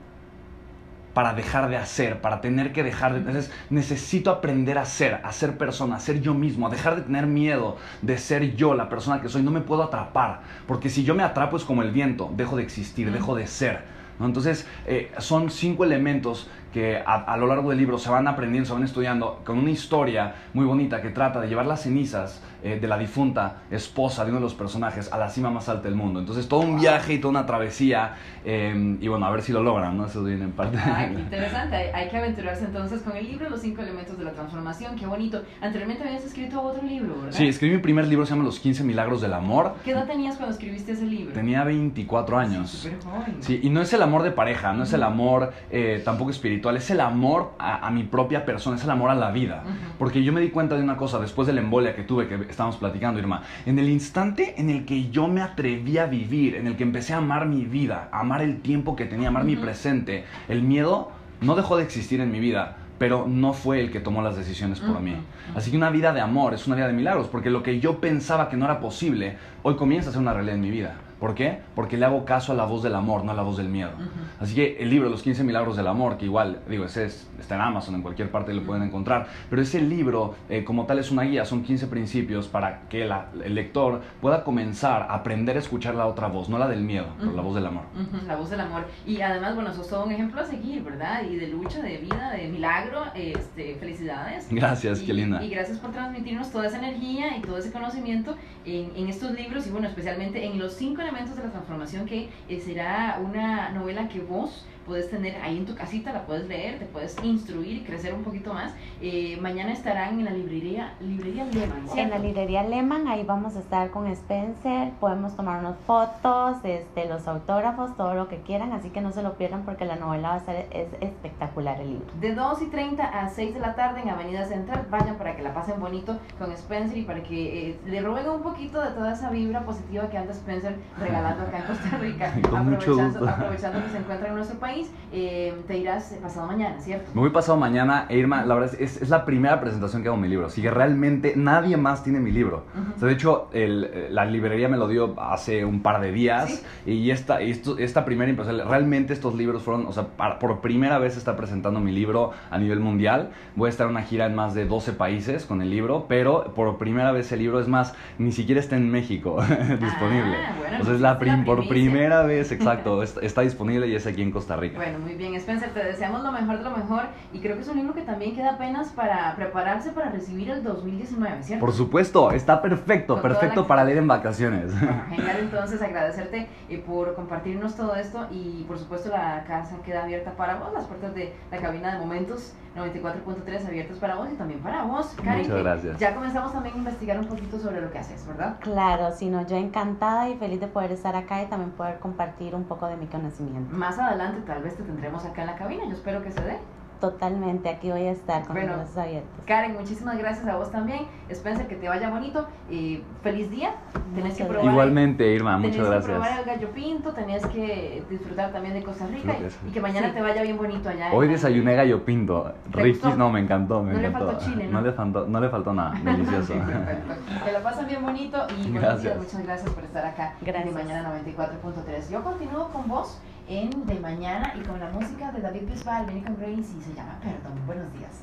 para 1.17 1.33
dejar 1.33 1.67
de 1.67 1.77
hacer, 1.77 2.21
para 2.21 2.41
tener 2.41 2.71
que 2.71 2.83
dejar 2.83 3.13
de... 3.13 3.17
Entonces, 3.17 3.51
necesito 3.71 4.29
aprender 4.29 4.77
a 4.77 4.85
ser, 4.85 5.19
a 5.23 5.31
ser 5.31 5.57
persona, 5.57 5.95
a 5.95 5.99
ser 5.99 6.21
yo 6.21 6.35
mismo, 6.35 6.67
a 6.67 6.69
dejar 6.69 6.95
de 6.95 7.01
tener 7.01 7.25
miedo 7.25 7.77
de 8.03 8.19
ser 8.19 8.55
yo, 8.55 8.75
la 8.75 8.87
persona 8.87 9.19
que 9.19 9.27
soy. 9.27 9.41
No 9.41 9.49
me 9.49 9.61
puedo 9.61 9.81
atrapar, 9.81 10.41
porque 10.67 10.91
si 10.91 11.03
yo 11.03 11.15
me 11.15 11.23
atrapo 11.23 11.57
es 11.57 11.63
como 11.63 11.81
el 11.81 11.89
viento, 11.89 12.31
dejo 12.37 12.55
de 12.55 12.61
existir, 12.61 13.11
dejo 13.11 13.33
de 13.33 13.47
ser. 13.47 13.81
¿no? 14.19 14.27
Entonces, 14.27 14.67
eh, 14.85 15.11
son 15.17 15.49
cinco 15.49 15.83
elementos 15.83 16.51
que 16.73 16.97
a, 16.97 17.15
a, 17.15 17.37
lo 17.37 17.47
largo 17.47 17.69
del 17.69 17.79
libro 17.79 17.97
se 17.97 18.09
van 18.09 18.27
aprendiendo, 18.27 18.67
se 18.67 18.73
van 18.73 18.83
estudiando, 18.83 19.41
con 19.45 19.57
una 19.57 19.71
historia 19.71 20.35
muy 20.53 20.65
bonita 20.65 21.01
que 21.01 21.09
trata 21.09 21.39
de 21.39 21.47
llevar 21.47 21.65
las 21.65 21.83
cenizas 21.83 22.41
eh, 22.63 22.79
de 22.81 22.87
la 22.87 22.97
difunta 22.97 23.61
esposa 23.69 24.25
de 24.25 24.31
uno 24.31 24.39
de 24.39 24.43
los 24.43 24.55
personajes 24.55 25.13
a 25.13 25.17
la 25.19 25.29
cima 25.29 25.51
más 25.51 25.69
alta 25.69 25.83
del 25.83 25.95
mundo. 25.95 26.19
Entonces 26.19 26.47
todo 26.47 26.61
un 26.61 26.79
viaje 26.79 27.13
y 27.13 27.19
toda 27.19 27.29
una 27.29 27.45
travesía 27.45 28.15
eh, 28.43 28.97
y 28.99 29.07
bueno, 29.07 29.27
a 29.27 29.31
ver 29.31 29.43
si 29.43 29.53
lo 29.53 29.61
logran, 29.61 29.95
¿no? 29.95 30.07
Eso 30.07 30.23
viene 30.23 30.45
en 30.45 30.51
parte. 30.51 30.77
Ay, 30.83 31.13
qué 31.13 31.21
interesante. 31.21 31.75
Hay, 31.75 31.89
hay, 31.93 32.09
que 32.09 32.17
aventurarse 32.17 32.65
entonces 32.65 33.03
con 33.03 33.15
el 33.15 33.27
libro 33.27 33.47
Los 33.47 33.61
cinco 33.61 33.83
elementos 33.83 34.17
de 34.17 34.25
la 34.25 34.31
transformación. 34.31 34.95
Qué 34.95 35.05
bonito. 35.05 35.43
Anteriormente 35.61 36.03
habías 36.03 36.25
escrito 36.25 36.59
otro 36.59 36.81
libro, 36.83 37.15
¿verdad? 37.15 37.31
Sí, 37.37 37.47
escribí 37.47 37.75
mi 37.75 37.81
primer 37.81 38.07
libro, 38.07 38.25
se 38.25 38.31
llama 38.31 38.43
Los 38.43 38.59
15 38.59 38.83
milagros 38.83 39.21
del 39.21 39.33
amor. 39.33 39.75
¿Qué 39.85 39.91
edad 39.91 40.07
tenías 40.07 40.35
cuando 40.35 40.53
escribiste 40.53 40.93
ese 40.93 41.05
libro? 41.05 41.33
Tenía 41.33 41.63
24 41.63 42.39
años. 42.39 42.71
Sí, 42.71 42.89
súper 42.89 43.03
joven. 43.03 43.37
Sí, 43.39 43.59
y 43.61 43.69
no 43.69 43.81
es 43.81 43.93
el 43.93 44.01
amor 44.01 44.23
de 44.23 44.31
pareja, 44.31 44.73
no 44.73 44.83
es 44.83 44.93
el 44.93 45.03
amor 45.03 45.53
eh, 45.69 46.01
tampoco 46.03 46.31
espiritual, 46.31 46.66
es 46.75 46.89
el 46.89 46.99
amor 46.99 47.53
a, 47.59 47.87
a, 47.87 47.91
mi 47.91 48.03
propia 48.03 48.43
persona, 48.43 48.75
es 48.75 48.83
el 48.83 48.89
amor 48.89 49.09
a 49.09 49.15
la 49.15 49.31
vida. 49.31 49.63
Uh 49.63 49.69
-huh. 49.69 49.97
Porque 49.97 50.23
yo 50.23 50.33
me 50.33 50.41
di 50.41 50.49
cuenta 50.49 50.75
de 50.75 50.83
una 50.83 50.97
cosa 50.97 51.19
después 51.19 51.47
de 51.47 51.53
la 51.53 51.61
embolia 51.61 51.95
que 51.95 52.03
tuve, 52.03 52.27
que 52.27 52.35
estábamos 52.49 52.77
platicando, 52.77 53.19
Irma. 53.19 53.43
En 53.65 53.79
el 53.79 53.89
instante 53.89 54.55
en 54.57 54.69
el 54.69 54.83
que 54.85 55.09
yo 55.09 55.27
me 55.27 55.41
atreví 55.41 55.97
a 55.97 56.07
vivir, 56.07 56.55
en 56.55 56.67
el 56.67 56.75
que 56.75 56.83
empecé 56.83 57.13
a 57.13 57.17
amar 57.17 57.45
mi 57.45 57.65
vida, 57.65 58.09
a 58.11 58.19
amar 58.19 58.41
el 58.41 58.61
tiempo 58.61 58.95
que 58.95 59.05
tenía, 59.05 59.27
a 59.27 59.29
amar 59.29 59.43
uh 59.43 59.45
-huh. 59.45 59.55
mi 59.55 59.55
presente, 59.55 60.25
el 60.49 60.63
miedo 60.63 61.11
no 61.39 61.55
dejó 61.55 61.77
de 61.77 61.83
existir 61.83 62.19
en 62.19 62.31
mi 62.31 62.39
vida 62.39 62.77
pero 62.97 63.27
no 63.27 63.53
fue 63.53 63.79
el 63.79 63.91
que 63.91 63.99
tomó 63.99 64.21
las 64.21 64.35
decisiones 64.35 64.79
por 64.79 64.89
uh 64.89 64.95
-huh. 64.95 65.01
mí. 65.01 65.15
Así 65.55 65.69
que 65.71 65.77
una 65.77 65.91
vida 65.91 66.13
de 66.13 66.21
amor 66.21 66.53
es 66.53 66.65
una 66.65 66.75
vida 66.75 66.87
de 66.87 66.93
milagros, 66.93 67.27
porque 67.27 67.49
lo 67.49 67.61
que 67.61 67.79
yo 67.79 67.99
pensaba 67.99 68.49
que 68.49 68.57
no 68.57 68.65
era 68.65 68.79
posible, 68.79 69.37
hoy 69.63 69.75
comienza 69.75 70.09
a 70.09 70.13
ser 70.13 70.21
una 70.21 70.33
realidad 70.33 70.55
en 70.55 70.61
mi 70.61 70.71
vida. 70.71 70.95
¿Por 71.19 71.33
qué? 71.33 71.59
Porque 71.75 71.97
le 71.97 72.05
hago 72.05 72.25
caso 72.25 72.51
a 72.51 72.55
la 72.55 72.65
voz 72.65 72.83
del 72.83 72.95
amor, 72.95 73.23
no 73.23 73.31
a 73.31 73.35
la 73.35 73.41
voz 73.41 73.57
del 73.57 73.69
miedo. 73.69 73.91
Uh 73.97 74.01
-huh. 74.01 74.43
Así 74.43 74.53
que 74.53 74.77
el 74.79 74.89
libro 74.89 75.09
Los 75.09 75.23
15 75.23 75.43
Milagros 75.43 75.75
del 75.75 75.87
Amor, 75.87 76.17
que 76.17 76.25
igual, 76.25 76.59
digo, 76.69 76.85
ese 76.85 77.05
es, 77.05 77.27
está 77.39 77.55
en 77.55 77.61
Amazon, 77.61 77.95
en 77.95 78.01
cualquier 78.01 78.29
parte 78.29 78.53
lo 78.53 78.63
pueden 78.63 78.83
encontrar, 78.83 79.27
pero 79.49 79.61
ese 79.61 79.81
libro 79.81 80.35
eh, 80.49 80.63
como 80.63 80.85
tal 80.85 80.99
es 80.99 81.11
una 81.11 81.23
guía, 81.23 81.45
son 81.45 81.63
15 81.63 81.87
principios 81.87 82.47
para 82.47 82.81
que 82.89 83.05
la, 83.05 83.29
el 83.43 83.55
lector 83.55 84.01
pueda 84.21 84.43
comenzar 84.43 85.03
a 85.03 85.15
aprender 85.15 85.55
a 85.55 85.59
escuchar 85.59 85.95
la 85.95 86.05
otra 86.05 86.27
voz, 86.27 86.49
no 86.49 86.57
la 86.59 86.67
del 86.67 86.81
miedo, 86.81 87.07
uh 87.07 87.09
-huh. 87.09 87.19
pero 87.19 87.33
la 87.33 87.41
voz 87.41 87.55
del 87.55 87.65
amor. 87.65 87.85
Uh 87.95 87.99
-huh. 87.99 88.23
La 88.27 88.35
voz 88.35 88.49
del 88.49 88.59
amor. 88.59 88.85
Y 89.05 89.21
además, 89.21 89.55
bueno, 89.55 89.73
sos 89.73 89.87
todo 89.89 90.05
un 90.05 90.11
ejemplo 90.11 90.41
a 90.41 90.45
seguir, 90.45 90.83
¿verdad? 90.83 91.23
Y 91.23 91.35
de 91.35 91.47
lucha, 91.47 91.81
de 91.81 91.97
vida, 91.97 92.31
de 92.31 92.47
milagro, 92.47 93.05
este, 93.15 93.75
felicidades. 93.79 94.47
Gracias, 94.51 95.01
y, 95.01 95.05
qué 95.05 95.13
linda. 95.13 95.43
Y 95.43 95.49
gracias 95.49 95.79
por 95.79 95.91
transmitirnos 95.91 96.51
toda 96.51 96.67
esa 96.67 96.77
energía 96.77 97.35
y 97.37 97.41
todo 97.41 97.57
ese 97.57 97.71
conocimiento 97.71 98.35
en, 98.65 98.91
en 98.95 99.07
estos 99.07 99.31
libros 99.31 99.65
y 99.65 99.71
bueno, 99.71 99.87
especialmente 99.87 100.45
en 100.45 100.59
los 100.59 100.73
cinco 100.73 101.01
elementos 101.07 101.37
de 101.37 101.43
la 101.43 101.51
transformación 101.51 102.05
que 102.05 102.29
eh, 102.49 102.59
será 102.59 103.19
una 103.23 103.69
novela 103.69 104.09
que 104.09 104.19
vos 104.19 104.65
puedes 104.87 105.09
tener 105.11 105.39
ahí 105.41 105.57
en 105.57 105.65
tu 105.65 105.75
casita, 105.75 106.13
la 106.13 106.25
puedes 106.25 106.47
leer, 106.47 106.79
te 106.79 106.85
puedes 106.85 107.15
instruir 107.21 107.77
y 107.77 107.81
crecer 107.81 108.13
un 108.13 108.23
poquito 108.23 108.53
más. 108.53 108.73
Eh, 109.01 109.37
mañana 109.41 109.73
estarán 109.73 110.19
en 110.19 110.25
la 110.25 110.31
librería, 110.31 110.93
librería 111.01 111.43
Lehman, 111.43 111.83
¿cierto? 111.83 111.97
En 111.97 112.09
la 112.09 112.19
librería 112.19 112.63
Lehman, 112.63 113.07
ahí 113.07 113.23
vamos 113.23 113.55
a 113.55 113.59
estar 113.59 113.91
con 113.91 114.07
Spencer, 114.07 114.91
podemos 114.99 115.35
tomarnos 115.35 115.75
fotos, 115.85 116.57
este, 116.63 117.07
los 117.07 117.27
autógrafos, 117.27 117.95
todo 117.97 118.15
lo 118.15 118.29
que 118.29 118.37
quieran, 118.37 118.71
así 118.71 118.89
que 118.89 119.01
no 119.01 119.11
se 119.11 119.21
lo 119.21 119.33
pierdan 119.33 119.63
porque 119.63 119.85
la 119.85 119.97
novela 119.97 120.29
va 120.29 120.35
a 120.35 120.39
ser 120.39 120.67
es 120.71 120.87
espectacular 121.01 121.81
el 121.81 121.91
libro. 121.91 122.05
De 122.19 122.33
2 122.33 122.61
y 122.61 122.65
30 122.67 123.03
a 123.03 123.29
6 123.29 123.53
de 123.53 123.59
la 123.59 123.75
tarde 123.75 124.01
en 124.01 124.09
Avenida 124.09 124.45
Central, 124.45 124.87
vayan 124.89 125.17
para 125.17 125.35
que 125.35 125.41
la 125.41 125.53
pasen 125.53 125.79
bonito 125.79 126.17
con 126.39 126.51
Spencer 126.53 126.97
y 126.97 127.03
para 127.03 127.21
que 127.21 127.69
eh, 127.69 127.79
le 127.85 128.01
roben 128.01 128.29
un 128.29 128.41
poquito 128.41 128.81
de 128.81 128.91
toda 128.91 129.13
esa 129.13 129.29
vibra 129.29 129.61
positiva 129.65 130.09
que 130.09 130.17
anda 130.17 130.31
Spencer 130.31 130.77
regalando 130.97 131.43
acá 131.43 131.57
en 131.57 131.63
Costa 131.63 131.97
Rica, 131.97 132.33
con 132.49 132.65
mucho 132.69 132.91
aprovechando, 132.93 133.19
gusto. 133.19 133.29
aprovechando 133.29 133.83
que 133.83 133.89
se 133.89 133.97
encuentra 133.97 134.27
en 134.29 134.35
nuestro 134.35 134.59
país 134.59 134.76
eh, 135.13 135.55
te 135.67 135.77
irás 135.77 136.13
pasado 136.21 136.47
mañana, 136.47 136.79
¿cierto? 136.81 137.09
Me 137.13 137.21
voy 137.21 137.29
pasado 137.29 137.57
mañana 137.57 138.05
e 138.09 138.17
Irma, 138.17 138.45
la 138.45 138.55
verdad 138.55 138.73
es, 138.73 138.95
es, 138.95 139.01
es, 139.03 139.09
la 139.09 139.23
primera 139.23 139.61
presentación 139.61 140.01
que 140.01 140.09
hago 140.09 140.17
mi 140.17 140.27
libro, 140.27 140.47
así 140.47 140.61
que 140.61 140.69
realmente 140.69 141.33
nadie 141.37 141.77
más 141.77 142.03
tiene 142.03 142.19
mi 142.19 142.31
libro. 142.31 142.65
Uh 142.75 142.79
-huh. 142.79 142.95
o 142.95 142.99
sea, 142.99 143.07
de 143.07 143.13
hecho, 143.13 143.47
el, 143.53 144.07
la 144.13 144.25
librería 144.25 144.67
me 144.67 144.75
lo 144.77 144.87
dio 144.87 145.19
hace 145.19 145.63
un 145.63 145.81
par 145.81 146.01
de 146.01 146.11
días 146.11 146.63
¿Sí? 146.85 146.91
y 146.91 147.11
esta, 147.11 147.39
esto, 147.39 147.77
esta 147.77 148.03
primera 148.03 148.29
impresión, 148.29 148.59
realmente 148.67 149.13
estos 149.13 149.33
libros 149.35 149.63
fueron, 149.63 149.87
o 149.87 149.93
sea, 149.93 150.07
para, 150.07 150.39
por 150.39 150.59
primera 150.59 150.99
vez 150.99 151.15
está 151.15 151.37
presentando 151.37 151.79
mi 151.79 151.93
libro 151.93 152.31
a 152.51 152.57
nivel 152.57 152.79
mundial. 152.81 153.29
Voy 153.55 153.67
a 153.67 153.69
estar 153.69 153.85
en 153.85 153.91
una 153.91 154.03
gira 154.03 154.25
en 154.25 154.35
más 154.35 154.53
de 154.53 154.65
12 154.65 154.93
países 154.93 155.45
con 155.45 155.61
el 155.61 155.69
libro, 155.69 156.05
pero 156.09 156.53
por 156.53 156.77
primera 156.77 157.11
vez 157.11 157.31
el 157.31 157.39
libro, 157.39 157.59
es 157.59 157.67
más, 157.67 157.95
ni 158.17 158.33
siquiera 158.33 158.59
está 158.59 158.75
en 158.75 158.89
México 158.89 159.37
disponible. 159.79 160.35
Ah, 160.35 160.55
bueno, 160.59 160.77
o 160.81 160.83
sea, 160.83 160.93
es 160.93 161.01
la, 161.01 161.17
prim, 161.17 161.45
por 161.45 161.67
primera 161.67 162.23
vez, 162.23 162.51
exacto, 162.51 163.01
está, 163.07 163.21
está 163.21 163.41
disponible 163.41 163.87
y 163.87 163.95
es 163.95 164.05
aquí 164.05 164.21
en 164.21 164.31
Costa 164.31 164.55
Rica. 164.57 164.66
Bueno, 164.75 164.99
muy 164.99 165.15
bien, 165.15 165.33
Spencer, 165.35 165.73
te 165.73 165.83
deseamos 165.83 166.23
lo 166.23 166.31
mejor 166.31 166.57
de 166.57 166.63
lo 166.63 166.71
mejor 166.71 167.03
y 167.33 167.39
creo 167.39 167.55
que 167.55 167.61
es 167.61 167.67
un 167.67 167.77
libro 167.77 167.93
que 167.93 168.01
también 168.01 168.35
queda 168.35 168.51
apenas 168.51 168.89
para 168.89 169.35
prepararse 169.35 169.91
para 169.91 170.09
recibir 170.09 170.49
el 170.49 170.63
2019, 170.63 171.43
¿cierto? 171.43 171.65
Por 171.65 171.73
supuesto, 171.73 172.31
está 172.31 172.61
perfecto, 172.61 173.13
Con 173.15 173.21
perfecto 173.23 173.67
para 173.67 173.83
leer 173.83 173.97
en 173.97 174.07
vacaciones. 174.07 174.77
Bueno, 174.79 175.03
genial, 175.09 175.37
entonces 175.39 175.81
agradecerte 175.81 176.47
eh, 176.69 176.83
por 176.85 177.15
compartirnos 177.15 177.75
todo 177.75 177.95
esto 177.95 178.27
y 178.31 178.63
por 178.67 178.77
supuesto 178.79 179.09
la 179.09 179.43
casa 179.45 179.77
queda 179.85 180.03
abierta 180.03 180.31
para 180.31 180.55
vos, 180.55 180.73
las 180.73 180.85
puertas 180.85 181.13
de 181.15 181.33
la 181.51 181.57
cabina 181.57 181.93
de 181.93 181.99
momentos 181.99 182.53
94.3 182.77 183.67
abiertas 183.67 183.97
para 183.97 184.15
vos 184.15 184.29
y 184.31 184.35
también 184.35 184.59
para 184.59 184.83
vos, 184.83 185.15
Karen. 185.23 185.41
Muchas 185.41 185.63
gracias. 185.63 185.99
Ya 185.99 186.13
comenzamos 186.13 186.53
también 186.53 186.75
a 186.75 186.77
investigar 186.77 187.19
un 187.19 187.25
poquito 187.25 187.59
sobre 187.59 187.81
lo 187.81 187.91
que 187.91 187.97
haces, 187.97 188.25
¿verdad? 188.27 188.57
Claro, 188.61 189.11
sino 189.11 189.45
yo 189.47 189.57
encantada 189.57 190.29
y 190.29 190.37
feliz 190.37 190.59
de 190.59 190.67
poder 190.67 190.91
estar 190.91 191.15
acá 191.15 191.41
y 191.41 191.47
también 191.47 191.71
poder 191.71 191.99
compartir 191.99 192.55
un 192.55 192.65
poco 192.65 192.87
de 192.87 192.97
mi 192.97 193.07
conocimiento. 193.07 193.75
Más 193.75 193.97
adelante 193.97 194.41
tal 194.45 194.61
vez 194.63 194.75
te 194.75 194.83
tendremos 194.83 195.25
acá 195.25 195.41
en 195.41 195.47
la 195.47 195.55
cabina, 195.55 195.83
yo 195.85 195.93
espero 195.93 196.21
que 196.21 196.31
se 196.31 196.41
dé. 196.41 196.57
Totalmente, 196.99 197.69
aquí 197.69 197.91
voy 197.91 198.07
a 198.07 198.11
estar 198.11 198.43
con 198.45 198.55
bueno, 198.55 198.69
los 198.69 198.77
brazos 198.77 198.97
abiertos. 198.97 199.31
Karen, 199.45 199.73
muchísimas 199.73 200.17
gracias 200.17 200.47
a 200.47 200.57
vos 200.57 200.71
también. 200.71 201.05
Spencer, 201.29 201.67
que 201.67 201.75
te 201.75 201.87
vaya 201.87 202.09
bonito. 202.09 202.47
y 202.71 203.03
feliz 203.21 203.51
día. 203.51 203.75
Tenés 204.15 204.35
que 204.35 204.45
probar 204.45 204.71
Igualmente, 204.71 205.31
Irma, 205.31 205.57
muchas 205.57 205.77
gracias. 205.77 206.05
que 206.05 206.11
probar 206.11 206.39
el 206.39 206.45
gallo 206.45 206.69
pinto, 206.71 207.11
tenés 207.11 207.45
que 207.47 208.03
disfrutar 208.09 208.51
también 208.51 208.73
de 208.73 208.83
Costa 208.83 209.05
Rica 209.07 209.35
y, 209.39 209.69
y, 209.69 209.71
que 209.71 209.79
mañana 209.79 210.07
sí. 210.07 210.15
te 210.15 210.21
vaya 210.21 210.41
bien 210.41 210.57
bonito 210.57 210.89
allá. 210.89 211.13
Hoy 211.13 211.27
desayuné 211.27 211.75
gallo 211.75 212.03
pinto. 212.03 212.51
Ricky, 212.71 213.09
no, 213.15 213.29
me 213.29 213.41
encantó, 213.41 213.83
me 213.83 213.93
no 213.93 213.99
encantó. 213.99 214.19
Le 214.19 214.31
faltó 214.31 214.45
chile, 214.45 214.65
¿no? 214.65 214.71
No 214.71 214.81
le 214.81 214.93
faltó, 214.93 215.27
no 215.27 215.39
le 215.39 215.49
faltó 215.49 215.73
nada, 215.73 215.99
delicioso. 216.03 216.53
que 217.45 217.51
lo 217.51 217.61
pasen 217.61 217.87
bien 217.87 218.01
bonito 218.01 218.47
y 218.57 218.71
días, 218.71 219.17
muchas 219.17 219.43
gracias 219.43 219.69
por 219.69 219.83
estar 219.83 220.05
acá 220.05 220.33
gracias. 220.41 220.65
de 220.65 220.83
Mañana 220.83 221.13
94.3. 221.23 222.09
Yo 222.11 222.23
continúo 222.23 222.69
con 222.69 222.87
vos 222.87 223.19
en 223.47 223.85
De 223.85 223.99
Mañana 223.99 224.53
y 224.59 224.67
con 224.67 224.79
la 224.79 224.89
música 224.89 225.31
de 225.31 225.41
David 225.41 225.69
Bisbal, 225.69 226.05
viene 226.05 226.23
con 226.23 226.37
Grace 226.37 226.73
y 226.77 226.81
se 226.81 226.93
llama 226.93 227.17
Perdón. 227.21 227.65
Buenos 227.65 227.93
días. 227.93 228.21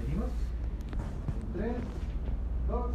Venimos. 0.00 0.30
Tres, 1.54 1.76
dos. 2.66 2.92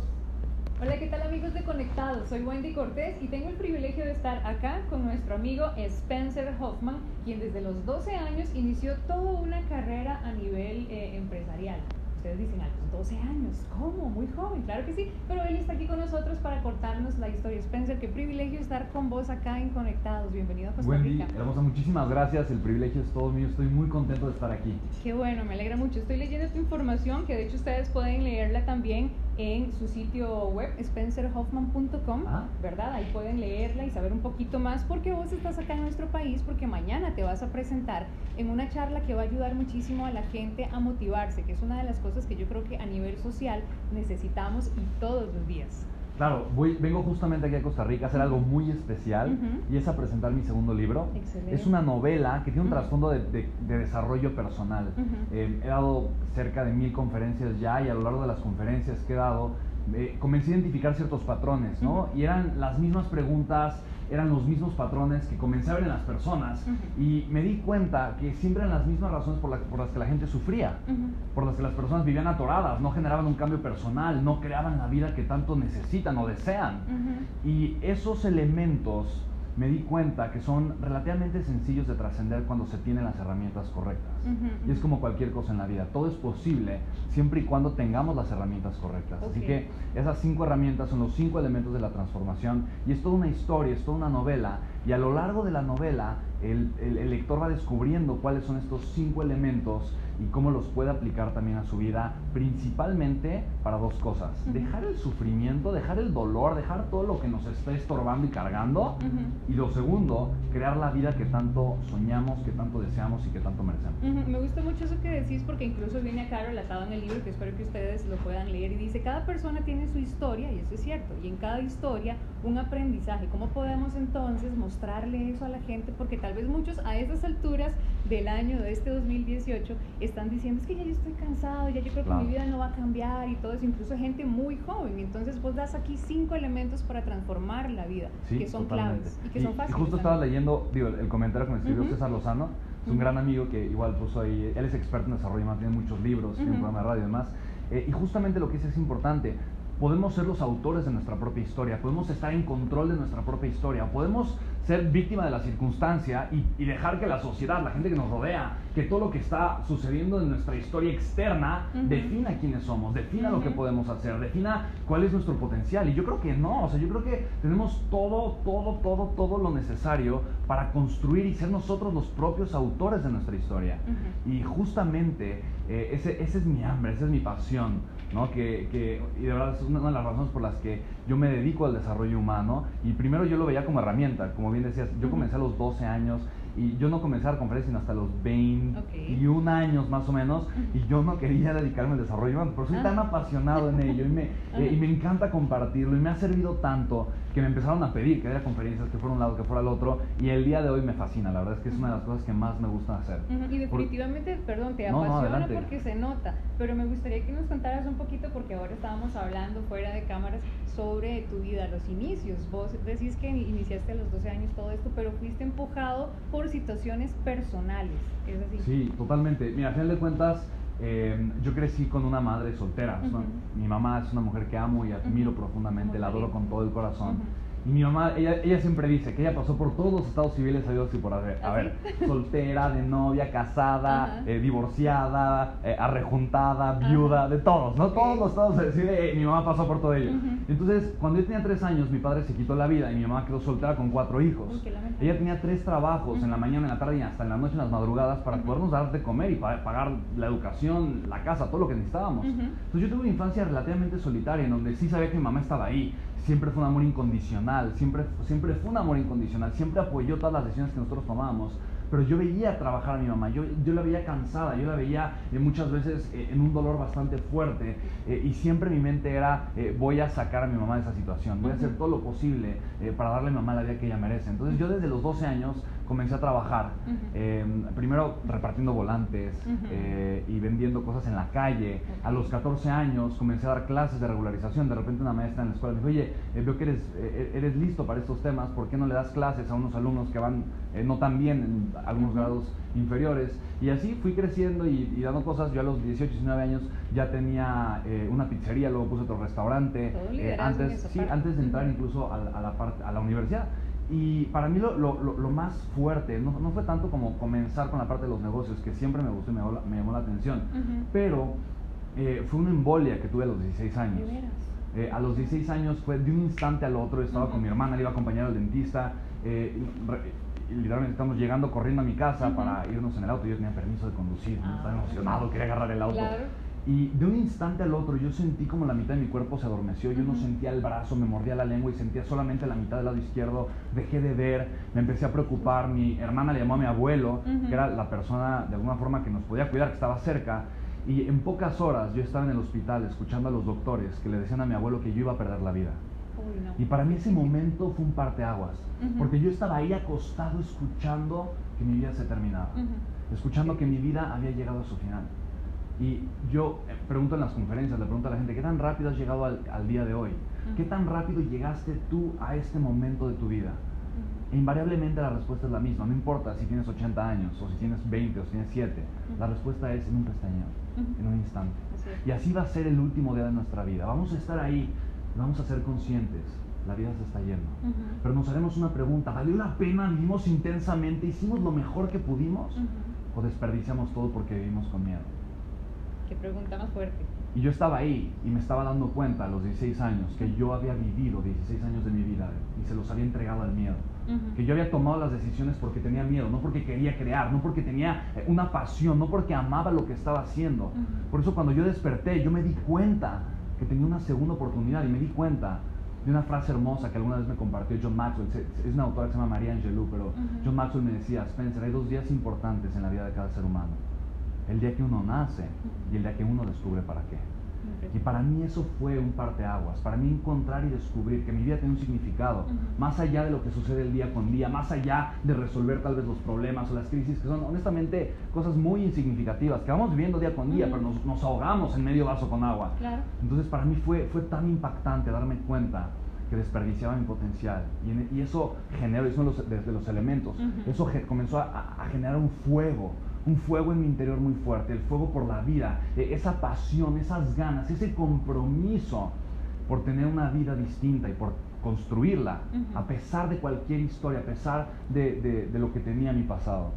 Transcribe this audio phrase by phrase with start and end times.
[0.81, 2.27] Hola, ¿qué tal amigos de Conectados?
[2.27, 6.97] Soy Wendy Cortés y tengo el privilegio de estar acá con nuestro amigo Spencer Hoffman,
[7.23, 11.79] quien desde los 12 años inició toda una carrera a nivel eh, empresarial.
[12.21, 14.07] Ustedes dicen, a los 12 años, ¿cómo?
[14.07, 17.57] Muy joven, claro que sí, pero él está aquí con nosotros para cortarnos la historia.
[17.57, 20.31] Spencer, qué privilegio estar con vos acá en Conectados.
[20.31, 21.25] Bienvenido a Costa Wendy, Rica.
[21.35, 22.51] hermosa, muchísimas gracias.
[22.51, 23.47] El privilegio es todo mío.
[23.47, 24.71] Estoy muy contento de estar aquí.
[25.01, 25.97] Qué bueno, me alegra mucho.
[25.97, 26.80] Estoy leyendo esta información
[27.25, 32.49] que de hecho ustedes pueden leerla también en su sitio web, spencerhoffman.com, ah.
[32.61, 32.93] ¿verdad?
[32.93, 36.41] Ahí pueden leerla y saber un poquito más porque vos estás acá en nuestro país,
[36.45, 40.11] porque mañana te vas a presentar en una charla que va a ayudar muchísimo a
[40.11, 42.85] la gente a motivarse, que es una de las cosas que yo creo que a
[42.85, 45.87] nivel social necesitamos y todos los días.
[46.17, 49.73] Claro, voy, vengo justamente aquí a Costa Rica a hacer algo muy especial uh -huh.
[49.73, 51.07] y es a presentar mi segundo libro.
[51.15, 51.55] Excelente.
[51.55, 52.79] Es una novela que tiene un Uh -huh.
[52.79, 54.93] trasfondo de, de, de, desarrollo personal.
[54.95, 55.05] Uh -huh.
[55.33, 58.99] eh, he dado cerca de mil conferencias ya y a lo largo de las conferencias
[59.05, 59.51] que he dado
[59.95, 62.09] eh, comencé a identificar ciertos patrones, ¿no?
[62.15, 66.01] Y eran las mismas preguntas, eran los mismos patrones que comencé a ver en las
[66.01, 66.65] personas
[66.99, 69.99] y me di cuenta que siempre eran las mismas razones por, la, por las que
[69.99, 70.79] la gente sufría,
[71.33, 74.87] por las que las personas vivían atoradas, no generaban un cambio personal, no creaban la
[74.87, 76.81] vida que tanto necesitan o desean.
[77.45, 79.25] Y esos elementos
[79.61, 84.11] me di cuenta que son relativamente sencillos de trascender cuando se tienen las herramientas correctas.
[84.67, 88.15] Y es como cualquier cosa en la vida, todo es posible siempre y cuando tengamos
[88.15, 89.21] las herramientas correctas.
[89.21, 93.15] Así que esas cinco herramientas son los cinco elementos de la transformación y es toda
[93.15, 96.97] una historia, es toda una novela y a lo largo de la novela el, el-
[96.97, 101.57] el lector va descubriendo cuáles son estos cinco elementos y cómo los puede aplicar también
[101.57, 104.29] a su vida, principalmente para dos cosas.
[104.43, 104.53] Ujú.
[104.53, 108.97] Dejar el sufrimiento, dejar el dolor, dejar todo lo que nos está estorbando y cargando.
[108.97, 109.51] Ujú.
[109.51, 113.63] Y lo segundo, crear la vida que tanto soñamos, que tanto deseamos y que tanto
[113.63, 113.97] merecemos.
[114.03, 117.23] Ujú, Me gusta mucho eso que decís porque incluso viene acá relatado en el libro
[117.23, 120.59] que espero que ustedes lo puedan leer y dice cada persona tiene su historia y
[120.59, 123.27] eso es cierto y en cada historia un aprendizaje.
[123.27, 125.91] ¿Cómo podemos entonces mostrarle eso a la gente?
[125.95, 127.71] Porque tal vez muchos a esas alturas
[128.11, 131.91] del año de este 2018 están diciendo es que ya yo estoy cansado, ya yo
[131.93, 134.99] creo que mi vida no va a cambiar y todo eso, incluso gente muy joven.
[134.99, 139.03] Entonces vos das aquí cinco elementos para transformar la vida Sí, que son totalmente.
[139.09, 139.75] claves y que son fáciles.
[139.77, 139.99] justo también.
[139.99, 141.91] estaba leyendo, digo, el comentario que me escribió Ujú.
[141.93, 142.49] César Lozano,
[142.81, 142.99] es un Ujú.
[142.99, 146.35] gran amigo que igual puso ahí, él es experto en desarrollo humano, tiene muchos libros,
[146.35, 146.63] tiene un Ujú.
[146.65, 147.31] programa de radio y demás,
[147.71, 149.37] eh, y justamente lo que dice es importante,
[149.79, 153.49] podemos ser los autores de nuestra propia historia, podemos estar en control de nuestra propia
[153.49, 157.89] historia, podemos ser víctima de la circunstancia y, y dejar que la sociedad, la gente
[157.89, 161.87] que nos rodea, que todo lo que está sucediendo en nuestra historia externa Ujú.
[161.87, 165.89] defina quiénes somos, defina lo que podemos hacer, defina cuál es nuestro potencial.
[165.89, 169.37] Y yo creo que no, o sea, yo creo que tenemos todo, todo, todo, todo
[169.39, 173.77] lo necesario para construir y ser nosotros los propios autores de nuestra historia.
[174.25, 177.81] Y justamente eh, ese, ese es mi hambre, esa es mi pasión,
[178.13, 178.29] ¿no?
[178.31, 181.29] Que, que- y de verdad es una de las razones por las que yo me
[181.29, 182.65] dedico al desarrollo humano.
[182.83, 185.85] Y primero yo lo veía como herramienta, como bien decías, yo comencé a los 12
[185.85, 186.21] años
[186.57, 190.47] y yo no comencé a dar conferencias sino hasta los 21 años más o menos
[190.73, 193.03] y yo no quería dedicarme al desarrollo humano, pero soy tan Ah.
[193.03, 194.23] apasionado en ello y me,
[194.57, 198.21] eh, y me encanta compartirlo y me ha servido tanto que me empezaron a pedir
[198.21, 200.69] que diera conferencias, que fuera un lado, que fuera el otro y el día de
[200.69, 202.67] hoy me fascina, la verdad es que es una de las cosas que más me
[202.67, 203.19] gusta hacer.
[203.29, 205.53] Y Por- definitivamente, perdón, te No, no, apasiona adelante.
[205.55, 209.61] porque se nota, pero me gustaría que nos contaras un poquito, porque ahora estábamos hablando
[209.63, 210.41] fuera de cámaras
[210.75, 212.49] sobre tu vida, los inicios.
[212.49, 217.11] Vos decís que iniciaste a los 12 años todo esto, pero fuiste empujado por situaciones
[217.23, 218.59] personales, ¿es así?
[218.59, 219.51] Sí, totalmente.
[219.55, 220.47] Mira, a final de cuentas,
[220.81, 223.01] eh, yo crecí con una madre soltera.
[223.55, 226.71] Mi mamá es una mujer que amo y admiro profundamente, la adoro con todo el
[226.71, 227.19] corazón.
[227.63, 230.71] Mi mamá, ella, ella siempre dice que ella pasó por todos los estados civiles a
[230.71, 231.39] Dios y por haber.
[231.43, 231.73] A ¿Ah, ver,
[232.07, 234.23] soltera, de novia, casada, Ajá.
[234.25, 236.89] eh, divorciada, eh, arrejuntada, Ajá.
[236.89, 237.89] viuda, de todos, ¿no?
[237.89, 240.11] Todos los estados civiles, eh, mi mamá pasó por todo ello.
[240.47, 243.25] Entonces, cuando yo tenía tres años, mi padre se quitó la vida y mi mamá
[243.25, 244.63] quedó soltera con cuatro hijos.
[244.99, 247.53] Ella tenía tres trabajos, en la mañana, en la tarde y hasta en la noche,
[247.53, 251.45] en las madrugadas, para podernos dar de comer y pa- pagar la educación, la casa,
[251.51, 252.25] todo lo que necesitábamos.
[252.25, 255.65] Entonces yo tuve una infancia relativamente solitaria, en donde sí sabía que mi mamá estaba
[255.65, 255.95] ahí.
[256.25, 260.45] Siempre fue un amor incondicional, siempre, siempre fue un amor incondicional, siempre apoyó todas las
[260.45, 261.57] decisiones que nosotros tomábamos.
[261.89, 265.15] Pero yo veía trabajar a mi mamá, yo, yo la veía cansada, yo la veía
[265.33, 267.75] eh, muchas veces eh, en un dolor bastante fuerte
[268.07, 271.41] eh, y siempre mi mente era voy a sacar a mi mamá de esa situación,
[271.41, 272.55] voy a hacer todo lo posible
[272.95, 274.29] para darle a mi mamá la vida que ella merece.
[274.29, 275.57] Entonces yo desde los 12 años
[275.91, 276.71] comencé a trabajar,
[277.13, 277.43] eh,
[277.75, 279.35] primero repartiendo volantes
[279.69, 281.81] eh, y vendiendo cosas en la calle.
[282.01, 284.69] A los 14 años comencé a dar clases de regularización.
[284.69, 287.33] De repente una maestra en la escuela me dijo, oye, eh, veo que eres, eh,
[287.35, 290.19] eres listo para estos temas, ¿por qué no le das clases a unos alumnos que
[290.19, 293.37] van eh, no tan bien en algunos grados inferiores?
[293.59, 295.51] Y así fui creciendo y, y dando cosas.
[295.51, 296.61] Yo a los 18, 19 años
[296.93, 299.89] ya tenía eh, una pizzería, luego puse otro restaurante.
[299.89, 301.13] Todo eh, antes, sí, parte.
[301.13, 303.45] antes de entrar incluso a la, parte, a la universidad.
[303.91, 307.79] Y para mí lo, lo- lo- más fuerte no, no fue tanto como comenzar con
[307.79, 309.91] la parte de los negocios, que siempre me gustó y me llamó la, me llamó
[309.91, 310.43] la atención,
[310.93, 311.35] pero
[311.97, 314.09] eh, fue una embolia que tuve a los 16 años.
[314.73, 317.33] Eh, a los 16 años fue de un instante al otro, estaba Ujú.
[317.33, 318.93] con mi hermana, le iba a acompañar al dentista,
[319.25, 319.61] eh,
[320.49, 323.53] y literalmente estamos llegando corriendo a mi casa para irnos en el auto, yo tenía
[323.53, 324.45] permiso de conducir, ¿no?
[324.47, 325.97] Ah, estaba emocionado, quería agarrar el auto.
[325.97, 326.23] Claro.
[326.67, 329.47] Y de un instante al otro yo sentí como la mitad de mi cuerpo se
[329.47, 332.77] adormeció, yo no sentía el brazo, me mordía la lengua y sentía solamente la mitad
[332.77, 336.57] del lado izquierdo, dejé de ver, me empecé a preocupar, mi hermana le llamó a
[336.57, 339.97] mi abuelo, que era la persona de alguna forma que nos podía cuidar, que estaba
[339.99, 340.43] cerca,
[340.87, 344.19] y en pocas horas yo estaba en el hospital escuchando a los doctores que le
[344.19, 345.71] decían a mi abuelo que yo iba a perder la vida.
[346.17, 346.53] Uy, no.
[346.59, 348.99] Y para mí ese momento fue un parteaguas, Ujú.
[348.99, 352.49] porque yo estaba ahí acostado escuchando que mi vida se terminaba
[353.13, 355.03] escuchando que mi vida había llegado a su final.
[355.79, 358.89] Y yo eh, pregunto en las conferencias, le pregunto a la gente, ¿qué tan rápido
[358.89, 360.11] has llegado al, al día de hoy?
[360.55, 363.51] ¿Qué tan rápido llegaste tú a este momento de tu vida?
[364.31, 367.55] E invariablemente la respuesta es la misma, no importa si tienes 80 años, o si
[367.57, 368.83] tienes 20, o si tienes 7,
[369.19, 370.45] la respuesta es en un pestañeo,
[370.99, 371.55] en un instante.
[371.75, 371.89] Así.
[372.05, 373.85] Y así va a ser el último día de nuestra vida.
[373.85, 374.69] Vamos a estar ahí,
[375.17, 377.49] vamos a ser conscientes la vida se está yendo.
[378.03, 379.89] Pero nos haremos una pregunta, ¿valió la pena?
[379.89, 381.07] ¿Vivimos intensamente?
[381.07, 382.55] ¿Hicimos lo mejor que pudimos?
[383.15, 385.01] ¿O desperdiciamos todo porque vivimos con miedo?
[386.11, 387.05] Qué pregunta más fuerte.
[387.35, 390.53] Y yo estaba ahí y me estaba dando cuenta a los 16 años que yo
[390.53, 392.29] había vivido 16 años de mi vida
[392.61, 393.75] y se los había entregado al miedo.
[394.09, 394.35] Ujú.
[394.35, 397.61] Que yo había tomado las decisiones porque tenía miedo, no porque quería crear, no porque
[397.61, 400.65] tenía eh, una pasión, no porque amaba lo que estaba haciendo.
[400.65, 401.11] Ujú.
[401.11, 403.21] Por eso cuando yo desperté, yo me di cuenta
[403.57, 405.61] que tenía una segunda oportunidad y me di cuenta
[406.03, 408.27] de una frase hermosa que alguna vez me compartió John Maxwell.
[408.65, 410.17] Es una autora que se llama María Angelou, pero Ujú.
[410.43, 413.45] John Maxwell me decía, Spencer, hay dos días importantes en la vida de cada ser
[413.45, 413.90] humano.
[414.51, 415.45] El día que uno nace
[415.91, 417.17] y el día que uno descubre para qué.
[417.93, 421.57] Y para mí eso fue un parteaguas, para mí encontrar y descubrir que mi vida
[421.57, 422.45] tiene un significado,
[422.77, 425.95] más allá de lo que sucede el día con día, más allá de resolver tal
[425.95, 430.19] vez los problemas o las crisis, que son honestamente cosas muy insignificativas, que vamos viviendo
[430.19, 430.75] día con día, Ujú.
[430.77, 432.71] pero nos, nos ahogamos en medio vaso con agua.
[432.79, 433.01] Claro.
[433.21, 435.89] Entonces para mí fue, fue tan impactante darme cuenta
[436.29, 437.63] que desperdiciaba mi potencial.
[437.85, 440.35] Y, en- y eso generó, es uno de los, de- los elementos,
[440.65, 442.93] eso comenzó a, a generar un fuego,
[443.25, 446.97] un fuego en mi interior muy fuerte, el fuego por la vida, eh, esa pasión,
[446.97, 449.11] esas ganas, ese compromiso
[449.67, 452.39] por tener una vida distinta y por construirla,
[452.73, 456.71] a pesar de cualquier historia, a pesar de, de- de lo que tenía mi pasado.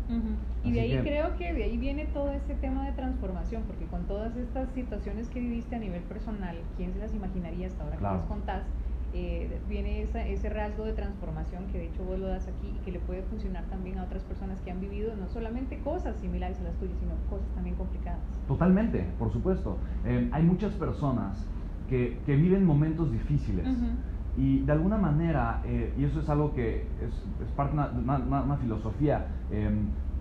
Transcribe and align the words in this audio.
Y 0.63 0.73
de 0.73 0.81
ahí 0.81 0.91
que- 0.91 1.01
creo 1.01 1.37
que 1.39 1.55
de 1.55 1.65
ahí 1.65 1.79
viene 1.79 2.05
todo 2.13 2.31
este 2.31 2.55
tema 2.57 2.85
de 2.85 2.93
transformación, 2.93 3.63
porque 3.67 3.87
con 3.87 4.03
todas 4.05 4.37
estas 4.37 4.69
situaciones 4.75 5.29
que 5.29 5.41
viviste 5.41 5.75
a 5.77 5.79
nivel 5.79 6.03
personal, 6.03 6.57
¿quién 6.77 6.93
se 6.93 6.99
las 6.99 7.15
imaginaría 7.15 7.67
hasta 7.69 7.83
ahora 7.85 7.97
Claro. 7.97 8.17
que 8.17 8.21
les 8.21 8.29
contás? 8.29 8.63
Eh, 9.17 9.61
viene 9.69 10.03
esa- 10.03 10.27
ese 10.27 10.49
rasgo 10.49 10.85
de 10.85 10.93
transformación 10.93 11.69
que 11.69 11.79
de 11.79 11.87
hecho 11.87 12.03
vos 12.03 12.19
lo 12.19 12.27
das 12.27 12.49
aquí 12.49 12.67
y 12.69 12.79
que 12.85 12.91
le 12.91 12.99
puede 12.99 13.23
funcionar 13.23 13.65
también 13.69 13.99
a 13.99 14.03
otras 14.05 14.25
personas 14.25 14.61
que 14.61 14.73
han 14.73 14.81
vivido 14.81 15.15
no 15.15 15.29
solamente 15.29 15.79
cosas 15.79 16.17
similares 16.17 16.61
a 16.61 16.65
las 16.65 16.75
tuyas, 16.79 16.97
sino 16.99 17.15
cosas 17.31 17.49
también 17.55 17.77
complicadas. 17.77 18.21
Totalmente, 18.49 18.99
por 19.17 19.33
supuesto. 19.33 19.79
Eh, 20.05 20.29
hay 20.33 20.43
muchas 20.43 20.73
personas 20.75 21.47
que, 21.89 22.23
que 22.27 22.35
viven 22.35 22.65
momentos 22.65 23.13
difíciles. 23.13 23.69
Y 24.37 24.65
de 24.65 24.73
alguna 24.73 24.97
manera, 24.97 25.63
eh, 25.65 25.95
y 25.97 26.03
eso 26.03 26.19
es 26.19 26.29
algo 26.29 26.53
que 26.53 26.89
es, 27.01 27.25
es 27.41 27.49
parte 27.55 27.77
de 27.77 27.83
una, 28.01 28.17
una- 28.17 28.43
una 28.43 28.57
filosofía 28.57 29.29
eh, 29.49 29.71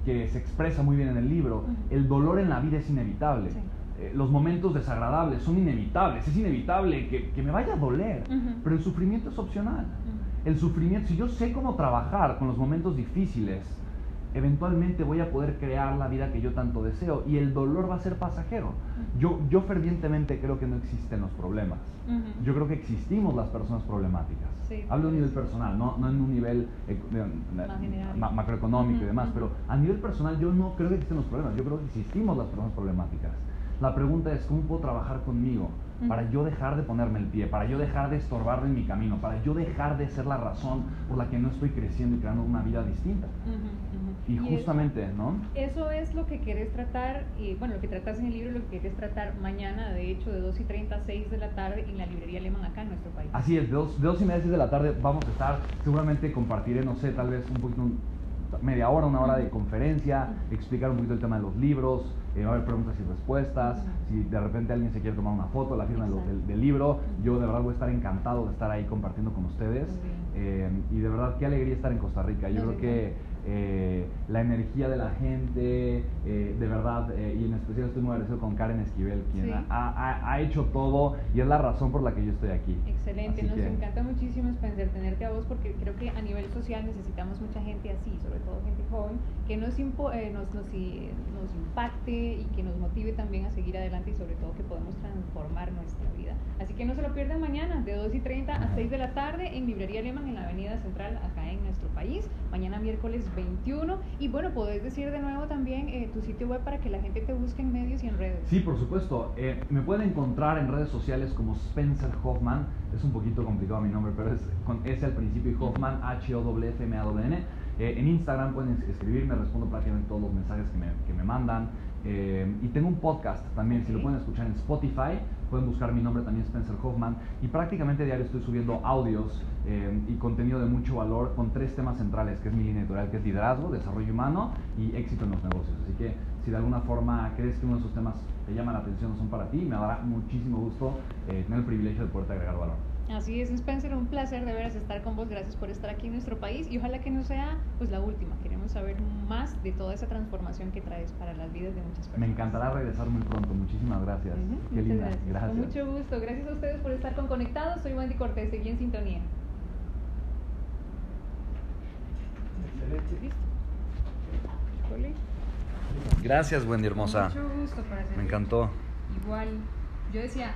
que 0.05 0.27
se 0.27 0.37
expresa 0.37 0.83
muy 0.83 0.97
bien 0.97 1.09
en 1.09 1.17
el 1.17 1.29
libro, 1.29 1.65
el 1.89 2.07
dolor 2.07 2.39
en 2.39 2.49
la 2.49 2.59
vida 2.59 2.77
es 2.77 2.89
inevitable. 2.91 3.49
Sí. 3.49 3.59
Eh, 3.99 4.11
los 4.15 4.31
momentos 4.31 4.73
desagradables 4.73 5.43
son 5.43 5.57
inevitables. 5.57 6.27
Es 6.27 6.35
inevitable 6.35 7.07
que, 7.09 7.31
que 7.31 7.43
me 7.43 7.51
vaya 7.51 7.73
a 7.73 7.77
doler, 7.77 8.23
Ujú. 8.29 8.61
pero 8.63 8.75
el 8.75 8.81
sufrimiento 8.81 9.29
es 9.29 9.37
opcional. 9.37 9.85
Ujú. 10.03 10.17
El 10.45 10.57
sufrimiento, 10.57 11.07
si 11.09 11.15
yo 11.15 11.27
sé 11.29 11.51
cómo 11.53 11.75
trabajar 11.75 12.37
con 12.39 12.47
los 12.47 12.57
momentos 12.57 12.95
difíciles, 12.95 13.61
eventualmente 14.33 15.03
voy 15.03 15.19
a 15.19 15.31
poder 15.31 15.57
crear 15.59 15.95
la 15.97 16.07
vida 16.07 16.31
que 16.31 16.41
yo 16.41 16.53
tanto 16.53 16.83
deseo 16.83 17.23
y 17.27 17.37
el 17.37 17.53
dolor 17.53 17.89
va 17.89 17.95
a 17.95 17.99
ser 17.99 18.17
pasajero. 18.17 18.73
Yo, 19.19 19.39
yo 19.49 19.61
fervientemente 19.61 20.39
creo 20.39 20.59
que 20.59 20.65
no 20.65 20.77
existen 20.77 21.21
los 21.21 21.29
problemas. 21.31 21.79
Ujú. 22.07 22.43
Yo 22.43 22.53
creo 22.55 22.67
que 22.67 22.73
existimos 22.73 23.35
las 23.35 23.47
personas 23.49 23.83
problemáticas. 23.83 24.49
Sí, 24.67 24.85
Hablo 24.89 25.05
a 25.05 25.09
un 25.11 25.15
nivel 25.17 25.29
personal, 25.29 25.77
no, 25.77 25.97
no 25.99 26.09
en 26.09 26.19
un 26.19 26.33
nivel 26.33 26.67
eh, 26.87 26.99
de- 27.11 28.05
ma- 28.17 28.31
macroeconómico 28.31 28.95
Ujú, 28.97 29.03
y 29.03 29.07
demás, 29.07 29.29
pero 29.33 29.51
a 29.67 29.77
nivel 29.77 29.97
personal 29.97 30.39
yo 30.39 30.51
no 30.51 30.75
creo 30.75 30.89
que 30.89 30.95
existen 30.95 31.17
los 31.17 31.27
problemas, 31.27 31.55
yo 31.55 31.63
creo 31.63 31.79
que 31.79 31.85
existimos 31.85 32.35
las 32.35 32.47
personas 32.47 32.73
problemáticas. 32.73 33.31
La 33.79 33.93
pregunta 33.95 34.33
es, 34.33 34.45
¿cómo 34.45 34.61
puedo 34.67 34.81
trabajar 34.81 35.23
conmigo 35.23 35.69
para 36.07 36.29
yo 36.29 36.43
dejar 36.43 36.75
de 36.75 36.83
ponerme 36.83 37.19
el 37.19 37.27
pie, 37.27 37.47
para 37.47 37.65
yo 37.65 37.77
dejar 37.77 38.09
de 38.09 38.17
estorbarme 38.17 38.67
en 38.67 38.73
mi 38.75 38.85
camino, 38.85 39.19
para 39.21 39.41
yo 39.41 39.53
dejar 39.53 39.97
de 39.97 40.07
ser 40.09 40.25
la 40.25 40.37
razón 40.37 40.83
por 41.07 41.17
la 41.17 41.29
que 41.29 41.37
no 41.39 41.49
estoy 41.49 41.69
creciendo 41.69 42.17
y 42.17 42.19
creando 42.19 42.43
una 42.43 42.61
vida 42.61 42.83
distinta? 42.83 43.27
Y 44.27 44.37
justamente, 44.37 45.07
¿no? 45.15 45.41
Eso 45.53 45.91
es 45.91 46.13
lo 46.13 46.25
que 46.25 46.41
querés 46.41 46.71
tratar, 46.71 47.25
y 47.37 47.55
bueno, 47.55 47.75
lo 47.75 47.81
que 47.81 47.87
tratas 47.87 48.19
en 48.19 48.27
el 48.27 48.33
libro, 48.33 48.51
lo 48.51 48.61
que 48.69 48.79
querés 48.79 48.95
tratar 48.95 49.37
mañana, 49.39 49.91
de 49.91 50.11
hecho, 50.11 50.31
de 50.31 50.39
2 50.39 50.59
y 50.59 50.63
30 50.63 50.95
a 50.95 50.99
6 51.01 51.29
de 51.29 51.37
la 51.37 51.49
tarde 51.55 51.85
en 51.89 51.97
la 51.97 52.05
librería 52.05 52.39
Alemán 52.39 52.63
acá 52.63 52.81
en 52.83 52.89
nuestro 52.89 53.11
país. 53.11 53.29
Así 53.33 53.57
es, 53.57 53.67
de 53.69 53.73
dos, 53.73 53.99
de 53.99 54.07
dos 54.07 54.21
y 54.21 54.25
media 54.25 54.37
a 54.37 54.41
seis 54.41 54.51
de 54.51 54.57
la 54.57 54.69
tarde 54.69 54.95
vamos 55.01 55.27
a 55.27 55.31
estar, 55.31 55.59
seguramente 55.83 56.31
compartiré, 56.31 56.83
no 56.83 56.95
sé, 56.95 57.11
tal 57.11 57.29
vez 57.29 57.49
un 57.49 57.59
poquito, 57.61 57.81
un- 57.81 58.01
media 58.61 58.89
hora, 58.89 59.07
una 59.07 59.21
hora 59.21 59.37
de 59.37 59.49
conferencia, 59.49 60.45
explicar 60.51 60.89
un 60.91 60.97
poquito 60.97 61.13
el 61.15 61.19
tema 61.19 61.37
de 61.37 61.41
los 61.41 61.55
libros, 61.57 62.15
eh, 62.35 62.43
va 62.43 62.51
a 62.51 62.53
haber 62.55 62.65
preguntas 62.65 62.95
y 62.99 63.03
respuestas, 63.09 63.83
si 64.09 64.23
de 64.23 64.39
repente 64.39 64.73
alguien 64.73 64.91
se 64.91 65.01
quiere 65.01 65.15
tomar 65.15 65.33
una 65.33 65.45
foto, 65.45 65.75
la 65.75 65.85
firma 65.85 66.05
del, 66.05 66.13
del- 66.25 66.47
del 66.47 66.61
libro, 66.61 66.99
yo 67.23 67.39
de 67.39 67.45
verdad 67.45 67.61
voy 67.61 67.71
a 67.71 67.73
estar 67.73 67.89
encantado 67.89 68.45
de 68.45 68.51
estar 68.53 68.71
ahí 68.71 68.85
compartiendo 68.85 69.31
con 69.33 69.45
ustedes. 69.45 69.87
Eh, 70.35 70.67
y 70.91 70.97
de 70.99 71.09
verdad 71.09 71.37
qué 71.37 71.45
alegría 71.45 71.75
estar 71.75 71.91
en 71.91 71.99
Costa 71.99 72.23
Rica, 72.23 72.49
yo 72.49 72.61
creo 72.63 72.77
que 72.77 73.32
eh, 73.45 74.05
la 74.29 74.41
energía 74.41 74.87
de 74.89 74.97
la 74.97 75.09
gente, 75.11 76.03
eh, 76.25 76.55
de 76.57 76.67
verdad, 76.67 77.11
eh, 77.17 77.37
y 77.39 77.45
en 77.45 77.53
especial 77.53 77.87
estoy 77.87 78.01
muy 78.01 78.11
agradecido 78.11 78.39
con 78.39 78.55
Karen 78.55 78.79
Esquivel, 78.79 79.21
quien 79.31 79.45
Sí. 79.45 79.51
ha, 79.51 79.63
ha- 79.69 80.31
ha 80.31 80.39
hecho 80.41 80.65
todo 80.71 81.15
y 81.33 81.41
es 81.41 81.47
la 81.47 81.57
razón 81.57 81.91
por 81.91 82.03
la 82.03 82.13
que 82.13 82.23
yo 82.25 82.31
estoy 82.31 82.49
aquí. 82.51 82.77
Excelente, 82.87 83.41
Así 83.41 83.49
nos 83.49 83.55
que- 83.55 83.67
encanta 83.67 84.03
muchísimo 84.03 84.49
Spencer 84.49 84.89
tenerte 84.89 85.25
a 85.25 85.31
vos 85.31 85.45
porque 85.45 85.73
creo 85.73 85.95
que 85.97 86.09
a 86.09 86.21
nivel 86.21 86.45
social 86.51 86.85
necesitamos 86.85 87.41
mucha 87.41 87.61
gente 87.61 87.89
así, 87.91 88.17
sobre 88.21 88.39
todo 88.39 88.61
gente 88.63 88.81
joven, 88.89 89.17
que 89.47 89.57
nos, 89.57 89.77
impo- 89.79 90.13
eh, 90.13 90.31
nos, 90.33 90.53
nos, 90.53 90.73
i- 90.73 91.09
nos 91.33 91.53
impacte 91.53 92.11
y 92.11 92.47
que 92.55 92.63
nos 92.63 92.77
motive 92.77 93.11
también 93.13 93.45
a 93.45 93.51
seguir 93.51 93.77
adelante 93.77 94.11
y 94.11 94.15
sobre 94.15 94.35
todo 94.35 94.53
que 94.53 94.63
podemos 94.63 94.95
transformar 94.97 95.71
nuestra 95.73 96.09
vida. 96.17 96.33
Así 96.61 96.73
que 96.73 96.85
no 96.85 96.93
se 96.95 97.01
lo 97.01 97.13
pierdan 97.13 97.41
mañana 97.41 97.81
de 97.81 97.95
2 97.95 98.13
y 98.15 98.19
30 98.19 98.55
a 98.55 98.73
6 98.75 98.89
de 98.89 98.97
la 98.97 99.13
tarde 99.13 99.57
en 99.57 99.65
Librería 99.65 99.99
Alemán 99.99 100.27
en 100.27 100.35
la 100.35 100.45
Avenida 100.45 100.77
Central 100.79 101.17
acá 101.17 101.51
en 101.51 101.61
nuestro 101.63 101.89
país, 101.89 102.29
mañana 102.51 102.79
miércoles 102.79 103.25
21 103.35 103.97
y 104.19 104.27
bueno, 104.27 104.51
podés 104.53 104.83
decir 104.83 105.11
de 105.11 105.19
nuevo 105.19 105.45
también 105.45 105.89
eh, 105.89 106.09
tu 106.13 106.21
sitio 106.21 106.47
web 106.47 106.61
para 106.63 106.79
que 106.79 106.89
la 106.89 106.99
gente 106.99 107.21
te 107.21 107.33
busque 107.33 107.61
en 107.61 107.71
medios 107.73 108.03
y 108.03 108.07
en 108.07 108.17
redes. 108.17 108.47
Sí, 108.47 108.59
por 108.59 108.77
supuesto. 108.77 109.33
Eh, 109.37 109.63
me 109.69 109.81
pueden 109.81 110.09
encontrar 110.09 110.57
en 110.57 110.71
redes 110.71 110.89
sociales 110.89 111.33
como 111.33 111.55
Spencer 111.55 112.09
Hoffman. 112.23 112.67
Es 112.95 113.03
un 113.03 113.11
poquito 113.11 113.43
complicado 113.43 113.81
mi 113.81 113.89
nombre, 113.89 114.13
pero 114.15 114.33
es 114.33 114.41
con 114.65 114.79
S 114.85 115.05
al 115.05 115.13
principio 115.13 115.51
y 115.51 115.55
Hoffman, 115.59 115.99
H-O-F-M-A-N. 116.03 117.43
Eh, 117.79 117.95
en 117.97 118.07
Instagram 118.07 118.53
pueden 118.53 118.73
es- 118.73 118.89
escribirme, 118.89 119.35
respondo 119.35 119.67
prácticamente 119.67 120.07
todos 120.07 120.21
los 120.21 120.33
mensajes 120.33 120.65
que 120.69 120.77
me, 120.77 120.87
que 121.07 121.13
me 121.13 121.23
mandan. 121.23 121.69
Y 122.05 122.67
tengo 122.73 122.89
un 122.89 122.95
podcast 122.95 123.45
también, 123.55 123.85
si 123.85 123.93
lo 123.93 124.01
pueden 124.01 124.17
escuchar 124.19 124.45
en 124.45 124.51
Spotify, 124.53 125.19
pueden 125.49 125.67
buscar 125.67 125.93
mi 125.93 126.01
nombre 126.01 126.23
también, 126.23 126.45
Spencer 126.45 126.75
Hoffman. 126.81 127.17
Y 127.41 127.47
prácticamente 127.47 128.05
diario 128.05 128.25
estoy 128.25 128.41
subiendo 128.41 128.81
audios 128.83 129.41
eh, 129.65 130.01
y 130.07 130.15
contenido 130.15 130.59
de 130.59 130.65
mucho 130.65 130.95
valor 130.95 131.33
con 131.35 131.51
tres 131.51 131.75
temas 131.75 131.97
centrales, 131.97 132.39
que 132.39 132.49
es 132.49 132.55
mi 132.55 132.63
línea 132.63 132.81
editorial, 132.81 133.09
que 133.09 133.17
es 133.17 133.23
liderazgo, 133.23 133.69
desarrollo 133.71 134.11
humano 134.13 134.51
y 134.77 134.95
éxito 134.95 135.25
en 135.25 135.31
los 135.31 135.43
negocios. 135.43 135.75
Así 135.83 135.93
que 135.93 136.13
si 136.43 136.51
de 136.51 136.57
alguna 136.57 136.81
forma 136.81 137.31
crees 137.37 137.57
que 137.57 137.65
uno 137.65 137.75
de 137.75 137.81
esos 137.81 137.93
temas 137.93 138.15
te 138.45 138.53
llama 138.53 138.73
la 138.73 138.79
atención 138.79 139.11
o 139.13 139.17
son 139.17 139.27
para 139.27 139.49
ti, 139.49 139.57
me 139.57 139.75
dará 139.75 140.01
muchísimo 140.03 140.57
gusto 140.57 140.93
eh, 141.27 141.43
tener 141.43 141.59
el 141.59 141.65
privilegio 141.65 142.03
de 142.03 142.09
poderte 142.09 142.33
agregar 142.33 142.57
valor. 142.57 142.92
Así 143.11 143.41
es, 143.41 143.49
Spencer, 143.51 143.93
un 143.93 144.07
placer 144.07 144.45
de 144.45 144.53
veras 144.53 144.75
estar 144.75 145.01
con 145.03 145.15
vos. 145.15 145.29
Gracias 145.29 145.55
por 145.55 145.69
estar 145.69 145.89
aquí 145.89 146.07
en 146.07 146.13
nuestro 146.13 146.37
país 146.37 146.67
y 146.71 146.77
ojalá 146.77 146.99
que 146.99 147.11
no 147.11 147.23
sea 147.23 147.57
pues 147.77 147.91
la 147.91 147.99
última. 147.99 148.35
Queremos 148.41 148.71
saber 148.71 148.95
más 149.27 149.61
de 149.61 149.71
toda 149.71 149.93
esa 149.93 150.07
transformación 150.07 150.71
que 150.71 150.81
traes 150.81 151.11
para 151.13 151.33
las 151.33 151.51
vidas 151.51 151.75
de 151.75 151.81
muchas 151.81 152.07
personas. 152.07 152.19
Me 152.19 152.27
encantará 152.27 152.71
regresar 152.71 153.07
muy 153.09 153.21
pronto. 153.23 153.53
Muchísimas 153.53 154.01
gracias. 154.03 154.35
Qué 154.35 154.41
muchas 154.41 154.87
linda. 154.87 155.05
gracias. 155.05 155.27
Gracias. 155.27 155.51
Con 155.51 155.61
mucho 155.61 155.91
gusto. 155.91 156.19
Gracias 156.19 156.47
a 156.47 156.53
ustedes 156.53 156.81
por 156.81 156.91
estar 156.91 157.15
con 157.15 157.27
Conectados. 157.27 157.81
Soy 157.81 157.93
Wendy 157.93 158.15
Cortés. 158.15 158.49
Seguí 158.49 158.69
en 158.69 158.77
sintonía. 158.77 159.21
Excelente. 162.75 163.33
Gracias, 166.21 166.65
Wendy 166.65 166.89
Con 166.89 166.97
Mucho 166.99 167.19
gusto 167.59 167.83
para 167.83 168.05
Me 168.15 168.23
encantó. 168.23 168.69
Igual, 169.23 169.49
yo 170.13 170.21
decía... 170.21 170.53